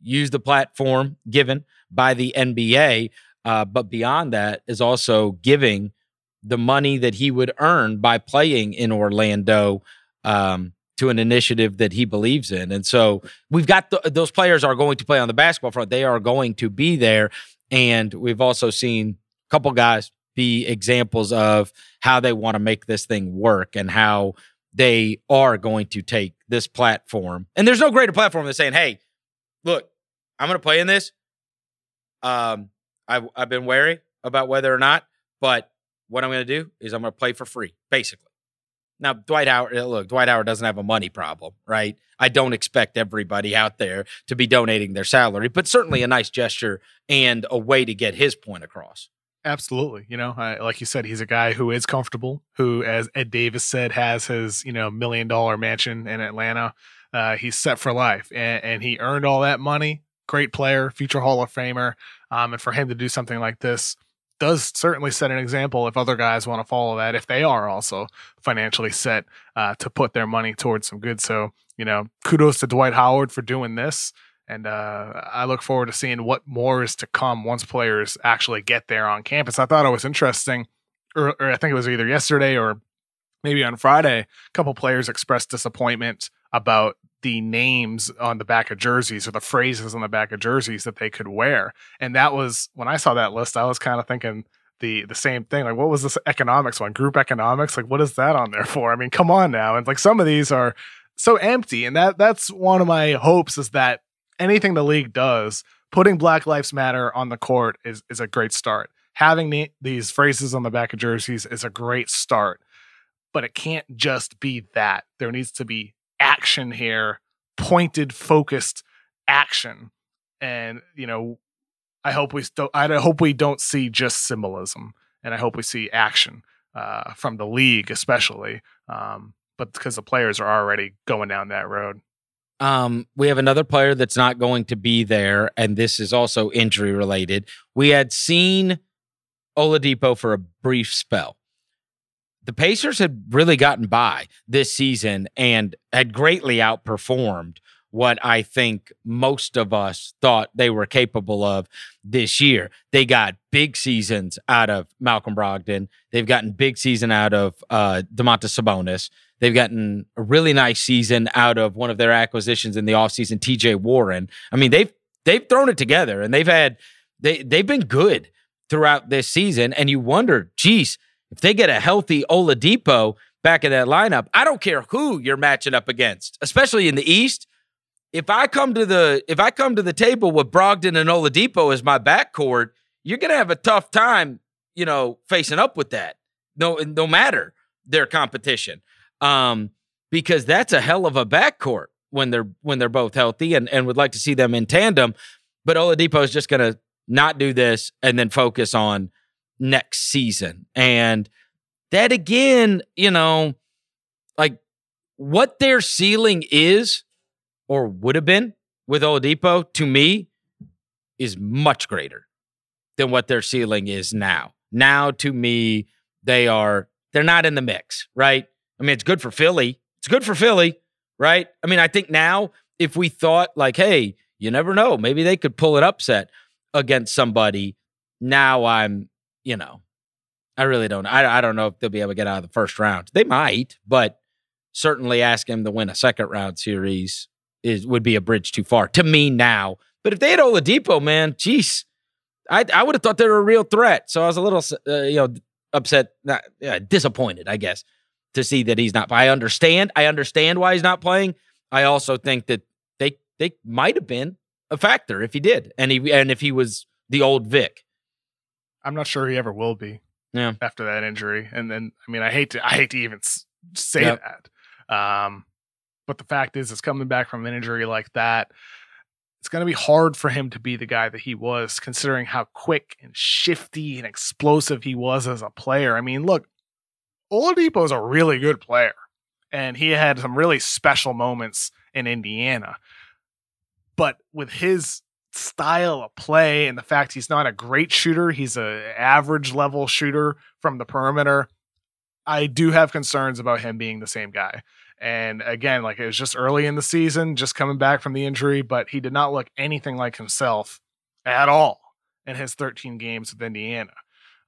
[0.00, 3.10] use the platform given by the NBA,
[3.44, 5.92] uh, but beyond that is also giving
[6.42, 9.82] the money that he would earn by playing in Orlando.
[10.24, 12.70] Um, to an initiative that he believes in.
[12.70, 15.90] And so we've got the, those players are going to play on the basketball front.
[15.90, 17.30] They are going to be there.
[17.72, 19.16] And we've also seen
[19.48, 23.90] a couple guys be examples of how they want to make this thing work and
[23.90, 24.34] how
[24.74, 27.46] they are going to take this platform.
[27.56, 28.98] And there's no greater platform than saying, hey,
[29.64, 29.88] look,
[30.38, 31.12] I'm going to play in this.
[32.22, 32.70] Um,
[33.06, 35.04] I've, I've been wary about whether or not,
[35.40, 35.70] but
[36.08, 38.28] what I'm going to do is I'm going to play for free, basically.
[39.00, 41.96] Now, Dwight Howard, uh, look, Dwight Howard doesn't have a money problem, right?
[42.20, 46.30] I don't expect everybody out there to be donating their salary, but certainly a nice
[46.30, 49.08] gesture and a way to get his point across.
[49.44, 50.06] Absolutely.
[50.08, 53.30] You know, I, like you said, he's a guy who is comfortable, who, as Ed
[53.30, 56.74] Davis said, has his, you know, million dollar mansion in Atlanta.
[57.12, 60.02] Uh, he's set for life and, and, he earned all that money.
[60.26, 61.92] Great player, future Hall of Famer.
[62.30, 63.96] Um, and for him to do something like this,
[64.42, 67.68] does certainly set an example if other guys want to follow that, if they are
[67.68, 68.06] also
[68.40, 69.24] financially set
[69.54, 71.20] uh, to put their money towards some good.
[71.20, 74.12] So, you know, kudos to Dwight Howard for doing this.
[74.48, 78.62] And uh, I look forward to seeing what more is to come once players actually
[78.62, 79.58] get there on campus.
[79.58, 80.66] I thought it was interesting,
[81.14, 82.80] or, or I think it was either yesterday or
[83.44, 88.78] maybe on Friday, a couple players expressed disappointment about the names on the back of
[88.78, 91.72] jerseys or the phrases on the back of jerseys that they could wear.
[92.00, 94.44] And that was when I saw that list, I was kind of thinking
[94.80, 95.64] the the same thing.
[95.64, 96.92] Like, what was this economics one?
[96.92, 97.76] Group economics?
[97.76, 98.92] Like, what is that on there for?
[98.92, 99.76] I mean, come on now.
[99.76, 100.74] And like some of these are
[101.16, 101.84] so empty.
[101.84, 104.00] And that that's one of my hopes is that
[104.42, 108.52] anything the league does, putting Black Lives Matter on the court is is a great
[108.52, 108.90] start.
[109.14, 112.60] Having the, these phrases on the back of jerseys is a great start.
[113.32, 115.04] But it can't just be that.
[115.18, 117.20] There needs to be action here,
[117.56, 118.82] pointed, focused
[119.28, 119.90] action.
[120.40, 121.38] And you know,
[122.04, 122.70] I hope we still.
[122.74, 126.42] I hope we don't see just symbolism, and I hope we see action
[126.74, 128.60] uh, from the league, especially.
[128.88, 132.00] Um, but because the players are already going down that road.
[132.60, 136.50] Um, we have another player that's not going to be there, and this is also
[136.52, 137.48] injury related.
[137.74, 138.78] We had seen
[139.58, 141.36] Oladipo for a brief spell
[142.44, 147.58] the Pacers had really gotten by this season and had greatly outperformed
[147.90, 151.68] what I think most of us thought they were capable of
[152.02, 152.70] this year.
[152.90, 155.88] They got big seasons out of Malcolm Brogdon.
[156.10, 159.10] They've gotten big season out of uh, Domantas Sabonis.
[159.42, 163.40] They've gotten a really nice season out of one of their acquisitions in the offseason,
[163.40, 164.30] TJ Warren.
[164.52, 164.92] I mean, they've
[165.24, 166.76] they've thrown it together and they've had
[167.18, 168.30] they they've been good
[168.70, 169.72] throughout this season.
[169.72, 170.96] And you wonder, geez,
[171.32, 175.36] if they get a healthy Oladipo back in that lineup, I don't care who you're
[175.36, 177.48] matching up against, especially in the East.
[178.12, 181.74] If I come to the if I come to the table with Brogdon and Oladipo
[181.74, 182.70] as my backcourt,
[183.02, 184.38] you're gonna have a tough time,
[184.76, 186.18] you know, facing up with that.
[186.56, 188.82] No, no matter their competition,
[189.22, 189.70] um,
[190.10, 193.86] because that's a hell of a backcourt when they're when they're both healthy, and and
[193.86, 195.14] would like to see them in tandem.
[195.64, 196.76] But Oladipo is just gonna
[197.08, 199.10] not do this and then focus on
[199.58, 200.66] next season.
[200.74, 201.28] And
[201.90, 203.54] that again, you know,
[204.36, 204.58] like
[205.16, 207.04] what their ceiling is
[207.68, 208.54] or would have been
[208.86, 210.28] with Oladipo to me
[211.18, 212.26] is much greater
[212.96, 214.54] than what their ceiling is now.
[214.72, 215.88] Now to me,
[216.22, 218.46] they are they're not in the mix, right?
[218.82, 219.78] I mean, it's good for Philly.
[220.00, 220.76] It's good for Philly,
[221.18, 221.46] right?
[221.62, 225.36] I mean, I think now if we thought like, hey, you never know, maybe they
[225.36, 226.30] could pull an upset
[226.74, 227.76] against somebody.
[228.20, 229.08] Now I'm
[229.44, 229.82] you know,
[230.56, 231.06] I really don't.
[231.06, 233.10] I, I don't know if they'll be able to get out of the first round.
[233.12, 234.20] They might, but
[234.72, 237.28] certainly ask him to win a second round series
[237.62, 239.76] is would be a bridge too far to me now.
[240.02, 241.84] But if they had Oladipo, man, jeez,
[242.50, 244.10] I I would have thought they were a real threat.
[244.10, 245.34] So I was a little, uh, you know,
[245.72, 246.42] upset, not
[246.88, 247.84] disappointed, I guess,
[248.34, 249.12] to see that he's not.
[249.12, 249.92] I understand.
[249.96, 251.34] I understand why he's not playing.
[251.70, 252.62] I also think that
[252.98, 254.36] they they might have been
[254.70, 257.84] a factor if he did, and he and if he was the old Vic.
[258.84, 260.00] I'm not sure he ever will be.
[260.32, 260.54] Yeah.
[260.62, 263.20] After that injury, and then I mean, I hate to I hate to even
[263.74, 264.22] say yep.
[264.22, 264.94] that.
[264.94, 265.44] Um,
[266.06, 268.50] but the fact is, it's coming back from an injury like that.
[269.40, 272.26] it's going to be hard for him to be the guy that he was, considering
[272.26, 275.96] how quick and shifty and explosive he was as a player.
[275.96, 276.46] I mean, look,
[277.32, 278.94] Oladipo is a really good player,
[279.50, 282.76] and he had some really special moments in Indiana.
[283.96, 285.00] But with his
[285.32, 289.86] style of play and the fact he's not a great shooter, he's a average level
[289.86, 291.48] shooter from the perimeter.
[292.26, 294.62] I do have concerns about him being the same guy.
[295.00, 298.24] And again, like it was just early in the season, just coming back from the
[298.26, 300.80] injury, but he did not look anything like himself
[301.24, 301.80] at all
[302.26, 303.92] in his 13 games with Indiana.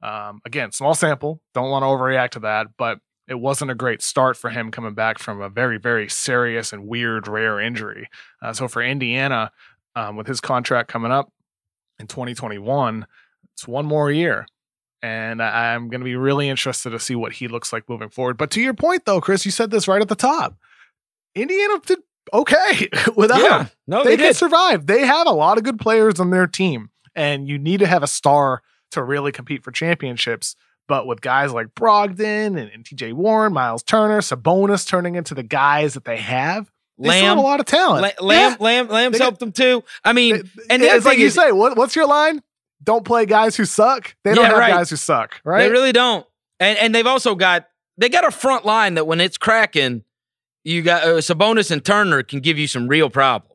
[0.05, 4.03] Um, again, small sample, don't want to overreact to that, but it wasn't a great
[4.03, 8.09] start for him coming back from a very, very serious and weird, rare injury.
[8.43, 9.51] Uh, so for Indiana,
[9.97, 11.33] um, with his contract coming up
[11.99, 13.07] in 2021,
[13.55, 14.47] it's one more year.
[15.01, 18.37] And I'm going to be really interested to see what he looks like moving forward.
[18.37, 20.57] But to your point, though, Chris, you said this right at the top.
[21.35, 21.99] Indiana did
[22.33, 23.71] okay without Yeah, him.
[23.87, 24.37] no, they, they, can did.
[24.37, 24.87] survive.
[24.87, 28.03] They have a lot of good players on their team, and you need to have
[28.03, 28.63] a star
[28.95, 30.57] to really compete for championships.
[30.87, 35.43] But with guys like Brogdon and, and TJ Warren, Miles Turner, Sabonis turning into the
[35.43, 38.03] guys that they have, they still have Lamb, a lot of talent.
[38.21, 38.57] La- Lamb, Yeah.
[38.65, 39.83] Lamb, Lamb's helped them too.
[40.05, 42.43] I mean, It- and it's like you is- say, what, what's your line?
[42.83, 44.15] Don't play guys who suck.
[44.25, 44.73] They don't Yeah, have right.
[44.73, 45.61] guys who suck, right?
[45.65, 46.27] They really don't.
[46.61, 50.05] And and they've also got they got a front line that when it's cracking,
[50.65, 53.54] you got uh, Sabonis and Turner can give you some real problems.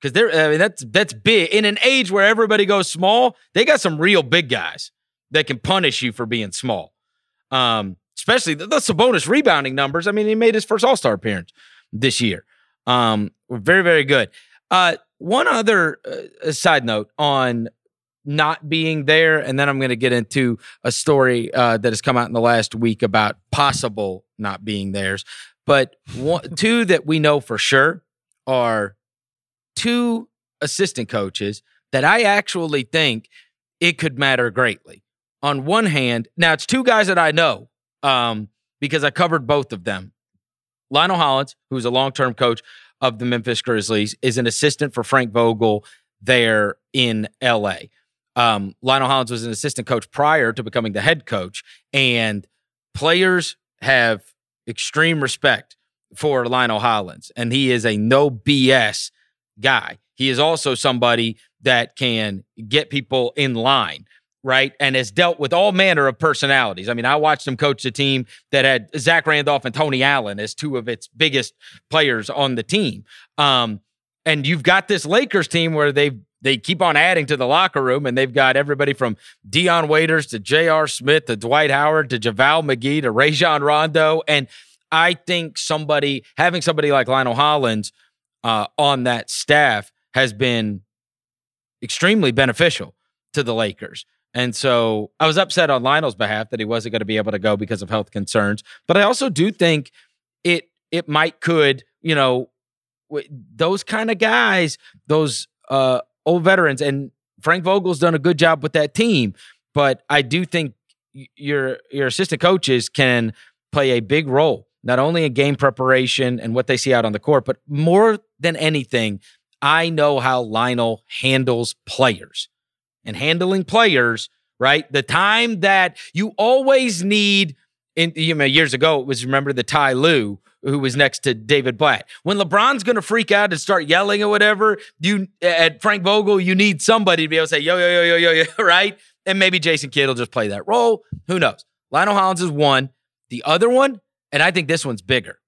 [0.00, 3.36] Because they're I mean that's that's big in an age where everybody goes small.
[3.54, 4.90] They got some real big guys
[5.30, 6.92] that can punish you for being small.
[7.50, 10.06] Um, especially the, the Sabonis rebounding numbers.
[10.06, 11.52] I mean, he made his first All Star appearance
[11.92, 12.44] this year.
[12.86, 14.30] Um, very very good.
[14.70, 17.68] Uh, one other uh, side note on
[18.26, 22.02] not being there, and then I'm going to get into a story uh, that has
[22.02, 25.24] come out in the last week about possible not being theirs.
[25.64, 28.02] But one, two that we know for sure
[28.46, 28.96] are
[29.76, 30.28] two
[30.60, 31.62] assistant coaches
[31.92, 33.28] that I actually think
[33.80, 35.02] it could matter greatly.
[35.42, 37.68] On one hand, now it's two guys that I know
[38.02, 38.48] um,
[38.80, 40.12] because I covered both of them.
[40.90, 42.62] Lionel Hollins, who's a long term coach
[43.00, 45.84] of the Memphis Grizzlies, is an assistant for Frank Vogel
[46.20, 47.76] there in LA.
[48.34, 51.62] Um, Lionel Hollins was an assistant coach prior to becoming the head coach,
[51.92, 52.46] and
[52.94, 54.22] players have
[54.68, 55.76] extreme respect
[56.14, 59.10] for Lionel Hollins, and he is a no BS
[59.60, 59.98] guy.
[60.14, 64.06] He is also somebody that can get people in line,
[64.42, 64.72] right?
[64.80, 66.88] And has dealt with all manner of personalities.
[66.88, 70.40] I mean, I watched him coach a team that had Zach Randolph and Tony Allen
[70.40, 71.54] as two of its biggest
[71.90, 73.04] players on the team.
[73.36, 73.80] Um,
[74.24, 77.82] and you've got this Lakers team where they they keep on adding to the locker
[77.82, 79.16] room, and they've got everybody from
[79.48, 80.86] Dion Waiters to J.R.
[80.86, 84.22] Smith to Dwight Howard to JaVale McGee to Rajon Rondo.
[84.28, 84.46] And
[84.92, 87.90] I think somebody having somebody like Lionel Hollins
[88.46, 90.82] uh, on that staff has been
[91.82, 92.94] extremely beneficial
[93.32, 94.06] to the Lakers.
[94.34, 97.32] And so I was upset on Lionel's behalf that he wasn't going to be able
[97.32, 98.62] to go because of health concerns.
[98.86, 99.90] But I also do think
[100.44, 102.50] it it might could you know
[103.30, 104.78] those kind of guys,
[105.08, 109.34] those uh, old veterans, and Frank Vogel's done a good job with that team.
[109.74, 110.74] But I do think
[111.34, 113.32] your your assistant coaches can
[113.72, 117.12] play a big role, not only in game preparation and what they see out on
[117.12, 119.20] the court, but more than anything,
[119.60, 122.48] I know how Lionel handles players
[123.04, 124.90] and handling players, right?
[124.92, 127.56] The time that you always need
[127.96, 131.34] in you know, years ago, it was remember the Ty Lue who was next to
[131.34, 132.08] David Blatt.
[132.22, 136.54] When LeBron's gonna freak out and start yelling or whatever, you at Frank Vogel, you
[136.54, 138.96] need somebody to be able to say, yo, yo, yo, yo, yo, yo, right?
[139.24, 141.02] And maybe Jason Kidd will just play that role.
[141.26, 141.64] Who knows?
[141.90, 142.90] Lionel Hollins is one.
[143.30, 144.00] The other one,
[144.32, 145.38] and I think this one's bigger,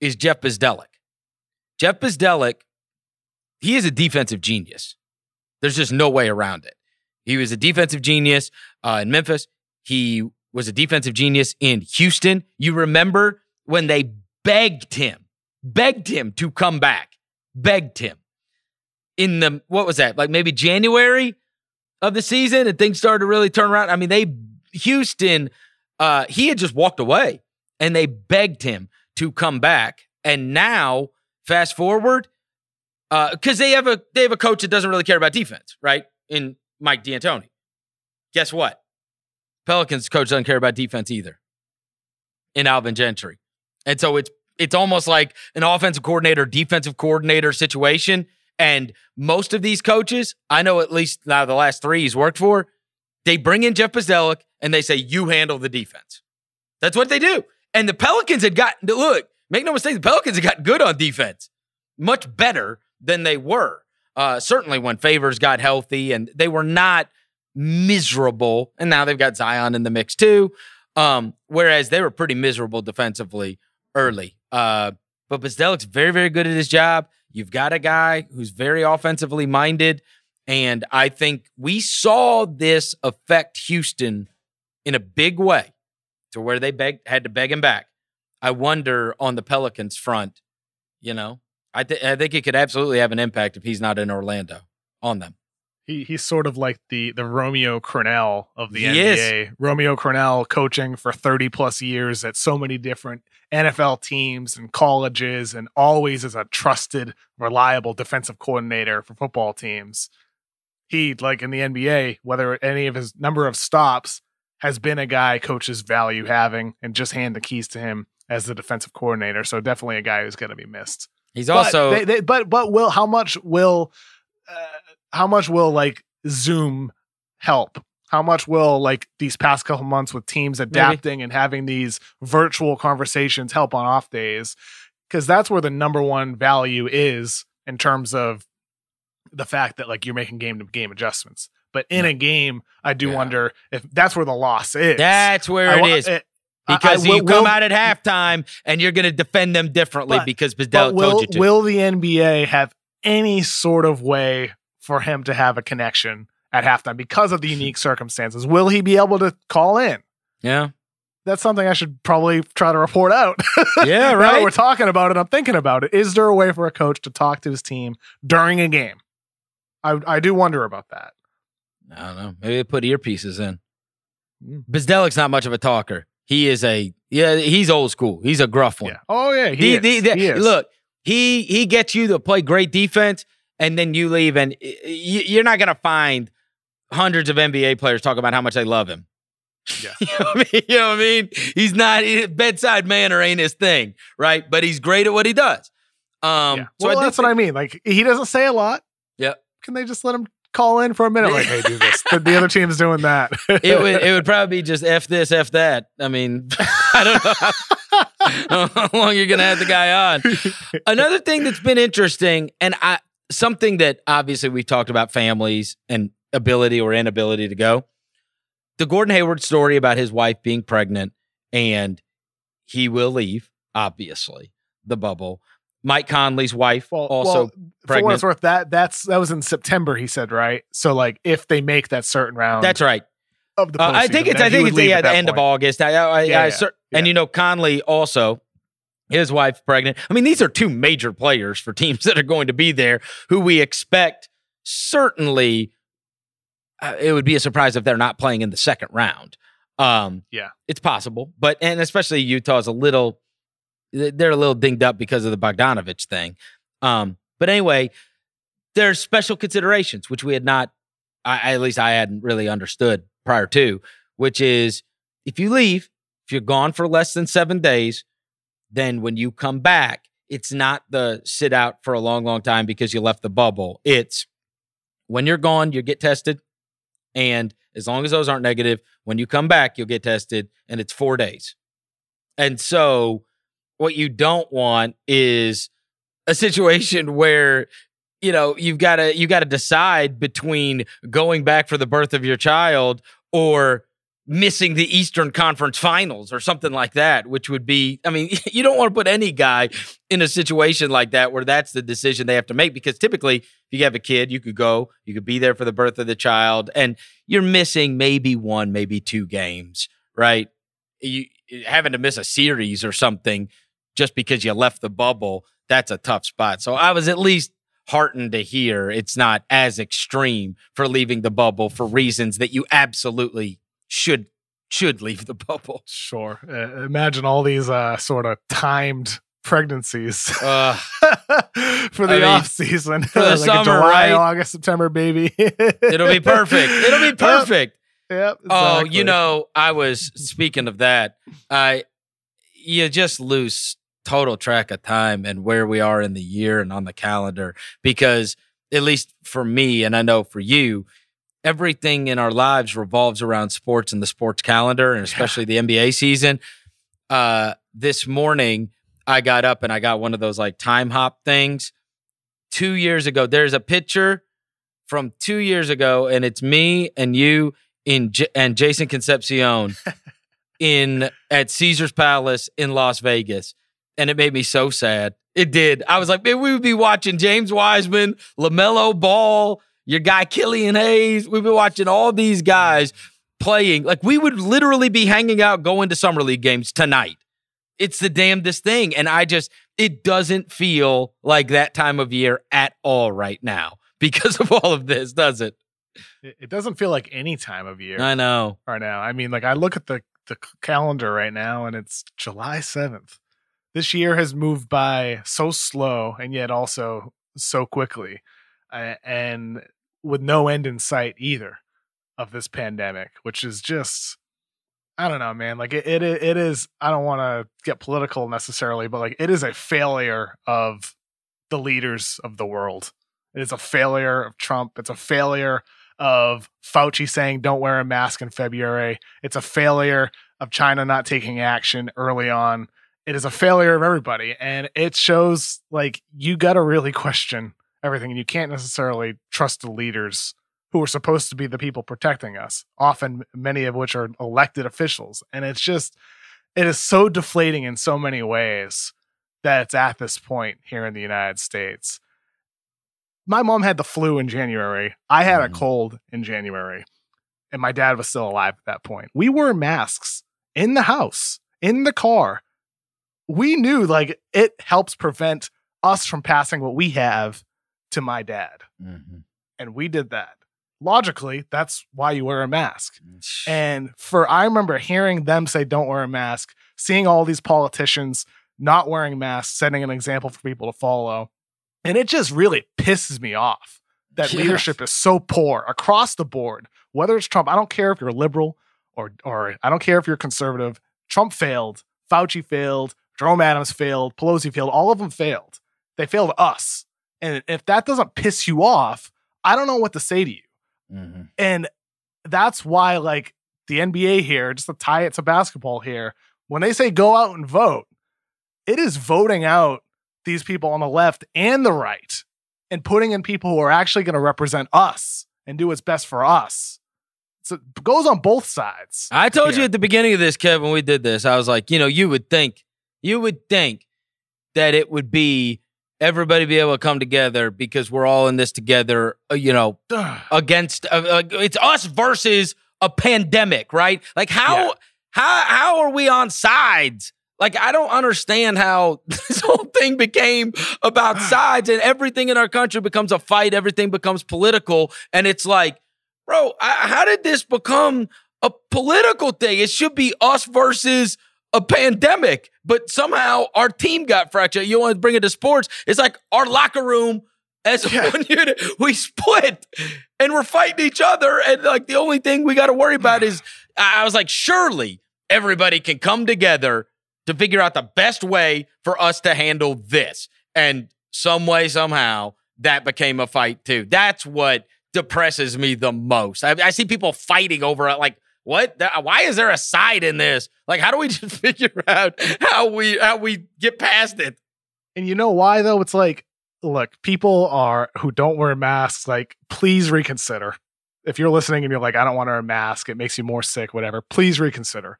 [0.00, 0.84] is Jeff Bzdelik.
[1.78, 2.62] Jeff Bzdelik,
[3.60, 4.96] he is a defensive genius.
[5.60, 6.74] There's just no way around it.
[7.24, 8.50] He was a defensive genius
[8.82, 9.46] uh, in Memphis.
[9.82, 12.44] He was a defensive genius in Houston.
[12.58, 15.26] You remember when they begged him,
[15.62, 17.16] begged him to come back,
[17.54, 18.18] begged him
[19.16, 21.34] in the, what was that, like maybe January
[22.02, 23.90] of the season and things started to really turn around.
[23.90, 24.34] I mean, they,
[24.72, 25.50] Houston,
[25.98, 27.42] uh, he had just walked away
[27.80, 30.02] and they begged him to come back.
[30.22, 31.08] And now,
[31.46, 32.28] fast forward,
[33.10, 35.76] uh, because they have a they have a coach that doesn't really care about defense,
[35.82, 36.04] right?
[36.28, 37.48] In Mike D'Antoni.
[38.32, 38.80] Guess what?
[39.66, 41.40] Pelicans coach doesn't care about defense either.
[42.54, 43.38] In Alvin Gentry,
[43.86, 48.26] and so it's it's almost like an offensive coordinator, defensive coordinator situation.
[48.58, 52.36] And most of these coaches, I know at least now the last three he's worked
[52.36, 52.66] for,
[53.24, 56.22] they bring in Jeff Bzdelik and they say, "You handle the defense."
[56.80, 57.44] That's what they do.
[57.74, 59.28] And the Pelicans had gotten look.
[59.48, 61.50] Make no mistake, the Pelicans had gotten good on defense,
[61.98, 63.82] much better than they were.
[64.16, 67.08] Uh, certainly when Favors got healthy, and they were not
[67.54, 68.72] miserable.
[68.78, 70.52] And now they've got Zion in the mix too.
[70.96, 73.58] Um, whereas they were pretty miserable defensively
[73.94, 74.36] early.
[74.52, 74.92] Uh,
[75.28, 77.08] but Bzdelik's very, very good at his job.
[77.32, 80.02] You've got a guy who's very offensively minded.
[80.46, 84.28] And I think we saw this affect Houston
[84.84, 85.72] in a big way
[86.32, 87.86] to where they begged, had to beg him back.
[88.42, 90.40] I wonder on the Pelicans front,
[91.00, 91.40] you know,
[91.74, 94.60] I, th- I think it could absolutely have an impact if he's not in Orlando
[95.02, 95.34] on them.
[95.86, 99.48] He, he's sort of like the the Romeo Crennel of the He NBA.
[99.48, 99.48] is.
[99.58, 105.52] Romeo Crennel coaching for 30 plus years at so many different NFL teams and colleges
[105.54, 110.10] and always as a trusted, reliable defensive coordinator for football teams.
[110.86, 114.22] He, like in the NBA, whether any of his number of stops
[114.60, 118.44] has been a guy coaches value having and just hand the keys to him as
[118.46, 119.42] the defensive coordinator.
[119.44, 121.08] So definitely a guy who's going to be missed.
[121.34, 123.92] He's But also they, they, but but will how much will
[124.48, 124.66] uh,
[125.12, 126.92] how much will like Zoom
[127.38, 127.82] help?
[128.08, 132.76] How much will like these past couple months with teams adapting and having these virtual
[132.76, 134.56] conversations help on off days?
[135.08, 138.46] Because that's where the number one value is in terms of
[139.32, 141.48] the fact that like you're making game to game adjustments.
[141.72, 143.14] But in a game, I do Yeah.
[143.16, 144.96] wonder if that's where the loss is.
[144.96, 146.08] that's where I it is.
[146.08, 146.26] it-
[146.68, 149.56] I- I Because will- you come will- out at halftime and you're going to defend
[149.56, 151.38] them differently But- because Bzdelik, told you to.
[151.38, 156.64] will the NBA have any sort of way for him to have a connection at
[156.64, 158.46] halftime because of the unique circumstances?
[158.46, 160.02] Will he be able to call in?
[160.42, 160.68] yeah,
[161.26, 163.36] That's something I should probably try to report out.
[163.84, 164.42] Yeah, Now that right.
[164.42, 165.16] we're talking about it.
[165.18, 165.92] I'm thinking about it.
[165.92, 168.96] Is there a way for a coach to talk to his team during a game?
[169.84, 171.12] I I do wonder about that.
[171.96, 172.34] I don't know.
[172.40, 173.58] Maybe they put earpieces in.
[174.46, 174.64] Mm.
[174.70, 176.06] Bzdelik's not much of a talker.
[176.26, 177.36] He is a yeah.
[177.36, 178.20] He's old school.
[178.22, 178.92] He's a gruff one.
[178.92, 178.98] Yeah.
[179.08, 179.50] Oh yeah.
[179.50, 180.02] He, The- is.
[180.02, 180.42] the- the- he is.
[180.44, 180.66] Look,
[181.02, 183.24] he he gets you to play great defense,
[183.58, 186.30] and then you leave, and you're not gonna find
[186.92, 189.06] hundreds of NBA players talk about how much they love him.
[189.82, 189.90] Yeah.
[190.00, 190.62] you, know what I mean?
[190.68, 191.28] you know what I mean?
[191.54, 194.48] He's not bedside manner ain't his thing, right?
[194.48, 195.70] But he's great at what he does.
[196.22, 196.64] Um, Yeah.
[196.80, 197.54] so well, do that's what I mean.
[197.54, 198.82] Like he doesn't say a lot.
[199.18, 199.40] Yep.
[199.64, 201.32] Can they just let him call in for a minute?
[201.32, 202.02] Like, hey, do this.
[202.10, 203.32] the, the other team's doing that.
[203.48, 205.86] it would it would probably be just f this f that.
[205.98, 207.34] I mean, I don't know
[208.48, 210.22] how, how long you're gonna have the guy on.
[210.86, 212.98] Another thing that's been interesting, and I
[213.30, 217.84] something that obviously we've talked about families and ability or inability to go.
[218.78, 221.12] The Gordon Hayward story about his wife being pregnant
[221.52, 222.00] and
[222.64, 224.52] he will leave, obviously,
[224.84, 225.40] the bubble.
[225.82, 227.50] Mike Conley's wife Well, also well,
[227.86, 229.96] for what it's worth, that that's that was in September.
[229.96, 230.62] He said, right?
[230.72, 233.02] So, like, if they make that certain round, That's right.
[233.56, 235.38] of the Uh, I think it's I think it's yeah, at the end of.
[235.38, 235.80] August.
[235.80, 238.40] I, I, Yeah, I yeah, and you know Conley also
[239.08, 239.96] his wife pregnant.
[240.08, 243.00] I mean, these are two major players for teams that are going to be there
[243.28, 244.28] who we expect
[244.62, 245.72] certainly
[246.82, 249.36] uh, it would be a surprise if they're not playing in the second round.
[249.78, 250.50] Um, Yeah.
[250.68, 253.18] it's possible, but and especially Utah's a little
[253.92, 256.36] they're a little dinged up because of the Bogdanovich thing.
[256.82, 257.90] Um, but anyway,
[258.74, 260.70] there's special considerations which we had not,
[261.24, 263.80] I, at least I hadn't really understood prior to,
[264.16, 264.82] which is
[265.26, 265.90] if you leave,
[266.26, 268.04] if you're gone for less than seven days,
[268.70, 272.64] then when you come back, it's not the sit out for a long, long time
[272.64, 273.80] because you left the bubble.
[273.84, 274.26] It's
[275.08, 276.40] when you're gone, you get tested.
[277.16, 280.80] And as long as those aren't negative, when you come back, you'll get tested, and
[280.80, 281.56] it's four days.
[282.38, 283.24] And so,
[283.80, 285.70] what you don't want is
[286.26, 287.66] a situation where
[288.20, 292.12] you know you've got to you got to decide between going back for the birth
[292.12, 293.00] of your child
[293.32, 293.84] or
[294.26, 298.62] missing the Eastern Conference Finals or something like that, which would be, I mean, you
[298.62, 299.70] don't want to put any guy
[300.08, 303.36] in a situation like that where that's the decision they have to make because typically,
[303.36, 305.98] if you have a kid, you could go, you could be there for the birth
[305.98, 310.48] of the child, and you're missing maybe one, maybe two games, right?
[311.00, 311.24] You
[311.66, 313.48] having to miss a series or something
[313.96, 316.62] just because you left the bubble, that's a tough spot.
[316.62, 317.52] So I was at least
[317.88, 322.64] heartened to hear it's not as extreme for leaving the bubble for reasons that you
[322.70, 324.26] absolutely should
[324.68, 325.82] should leave the bubble.
[325.86, 326.38] Sure.
[326.48, 330.74] Uh, imagine all these uh, sort of timed pregnancies Uh,
[331.92, 334.12] for the I mean, off season, for the like summer, July, right?
[334.12, 335.34] August, September, baby.
[335.36, 336.70] it'll be perfect.
[336.86, 337.76] It'll be perfect.
[338.10, 338.38] Yep.
[338.48, 338.98] Oh, exactly.
[338.98, 341.16] you know, I was speaking of that.
[341.48, 341.84] I
[342.54, 346.72] you just lose total track of time and where we are in the year and
[346.72, 348.36] on the calendar because
[348.72, 350.86] at least for me and I know for you,
[351.44, 355.94] everything in our lives revolves around sports and the sports calendar and especially the NBA
[355.94, 356.40] season.
[357.08, 358.70] Uh this morning
[359.06, 361.72] I got up and I got one of those like time hop things
[362.50, 363.26] two years ago.
[363.26, 364.24] There's a picture
[364.86, 369.76] from two years ago, and it's me and you in J- and Jason Concepcion
[370.60, 373.54] in at Caesar's Palace in Las Vegas,
[374.00, 375.14] and it made me so sad.
[375.34, 375.82] It did.
[375.86, 380.74] I was like, man, we would be watching James Wiseman, LaMelo Ball, your guy Killian
[380.74, 381.28] Hayes.
[381.28, 382.94] We'd be watching all these guys
[383.40, 383.82] playing.
[383.82, 387.18] Like we would literally be hanging out, going to summer league games tonight.
[387.78, 392.40] It's the damnedest thing, and I just it doesn't feel like that time of year
[392.50, 395.56] at all right now because of all of this, does it?
[396.22, 398.58] It, doesn't feel like any time of year I know.
[398.66, 399.00] right now.
[399.00, 403.18] I mean, like I look at the the calendar right now, and it's July seventh.
[403.74, 408.20] This year has moved by so slow, and yet also so quickly,
[408.72, 409.62] uh, and
[410.02, 411.58] with no end in sight either
[412.18, 414.16] of this pandemic, which is just.
[414.98, 415.56] I don't know, man.
[415.56, 416.68] Like it, it, it is.
[416.78, 420.94] I don't want to get political necessarily, but like it is a failure of
[421.48, 422.92] the leaders of the world.
[423.34, 424.78] It is a failure of Trump.
[424.78, 425.62] It's a failure
[425.98, 428.98] of Fauci saying don't wear a mask in February.
[429.22, 430.10] It's a failure
[430.40, 432.68] of China not taking action early on.
[433.10, 434.36] It is a failure of everybody.
[434.38, 438.12] And it shows like you got to really question everything.
[438.12, 440.32] And you can't necessarily trust the leaders
[440.70, 444.64] who are supposed to be the people protecting us, often many of which are elected
[444.64, 445.24] officials.
[445.32, 445.96] And it's just,
[446.54, 448.92] it is so deflating in so many ways
[449.42, 451.98] that it's at this point here in the United States
[453.26, 454.94] my mom had the flu in January.
[455.08, 455.54] I had a Mhm.
[455.54, 456.84] cold in January,
[457.52, 459.10] and my dad was still alive at that point.
[459.14, 460.22] We wore masks
[460.54, 462.42] in the house, in the car.
[463.30, 465.50] We knew like it helps prevent
[465.82, 467.44] us from passing what we have
[467.92, 468.62] to my dad.
[468.82, 469.18] Mm-hmm.
[469.58, 470.36] And we did that.
[470.80, 472.94] Logically, that's why you wear a mask.
[473.46, 478.24] And for I remember hearing them say, don't wear a mask, seeing all these politicians
[478.58, 481.30] not wearing masks, setting an example for people to follow.
[481.84, 483.80] And it just really pisses me off
[484.14, 486.68] that leadership is so poor across the board.
[486.92, 488.56] Whether it's Trump, I don't care if you're liberal
[488.94, 490.80] or or I don't care if you're conservative.
[491.08, 495.60] Trump failed, Fauci failed, Jerome Adams failed, Pelosi failed, all of them failed.
[495.98, 496.86] They failed us.
[497.20, 499.12] And if that doesn't piss you off,
[499.44, 500.42] I don't know what to say to you.
[500.90, 501.28] Mhm.
[501.36, 501.68] And
[502.24, 503.34] that's why, like,
[503.68, 506.14] the NBA here, just to tie it to basketball here,
[506.48, 507.86] when they say go out and vote,
[508.66, 509.84] it is voting out
[510.24, 512.24] these people on the left and the right
[512.70, 516.06] and putting in people who are actually going to represent us and do what's best
[516.06, 516.80] for us.
[517.42, 519.08] So it goes on both sides.
[519.10, 521.70] I told you at the beginning of this, Kevin, we did this, I was like,
[521.70, 522.64] you know, you would think,
[523.02, 523.86] you would think
[524.54, 525.60] that it would be
[526.00, 529.78] everybody be able to come together because we're all in this together, uh, you know,
[530.32, 534.02] against uh, uh, it's us versus a pandemic, right?
[534.16, 534.72] Like how Yeah.
[535.10, 537.12] how how are we on sides?
[537.38, 542.48] Like I don't understand how this whole thing became about sides and everything in our
[542.48, 545.78] country becomes a fight, everything becomes political and it's like,
[546.26, 548.08] bro, I, how did this become
[548.42, 549.58] a political thing?
[549.58, 551.18] It should be us versus
[551.52, 554.66] a pandemic, but somehow our team got fractured.
[554.66, 555.68] You want to bring it to sports?
[555.86, 557.22] It's like our locker room
[557.64, 558.10] as Yeah.
[558.10, 559.66] one unit, we split
[560.18, 561.40] and we're fighting each other.
[561.46, 563.42] And like the only thing we got to worry about is
[563.76, 566.86] I was like, surely everybody can come together
[567.26, 570.28] to figure out the best way for us to handle this.
[570.54, 573.86] And some way, somehow, that became a fight too.
[573.88, 576.42] That's what depresses me the most.
[576.44, 577.98] I, I see people fighting over it.
[577.98, 578.78] Like, what?
[578.78, 580.48] That- uh, Why is there a side in this?
[580.66, 584.38] Like, how do we just figure out how we how we get past it?
[584.96, 585.80] And you know why though?
[585.80, 586.24] It's like,
[586.62, 590.56] look, people are who don't wear masks, like, please reconsider.
[591.04, 593.16] If you're listening and you're like, I don't want to wear a mask, it makes
[593.16, 594.98] you more sick, whatever, please reconsider.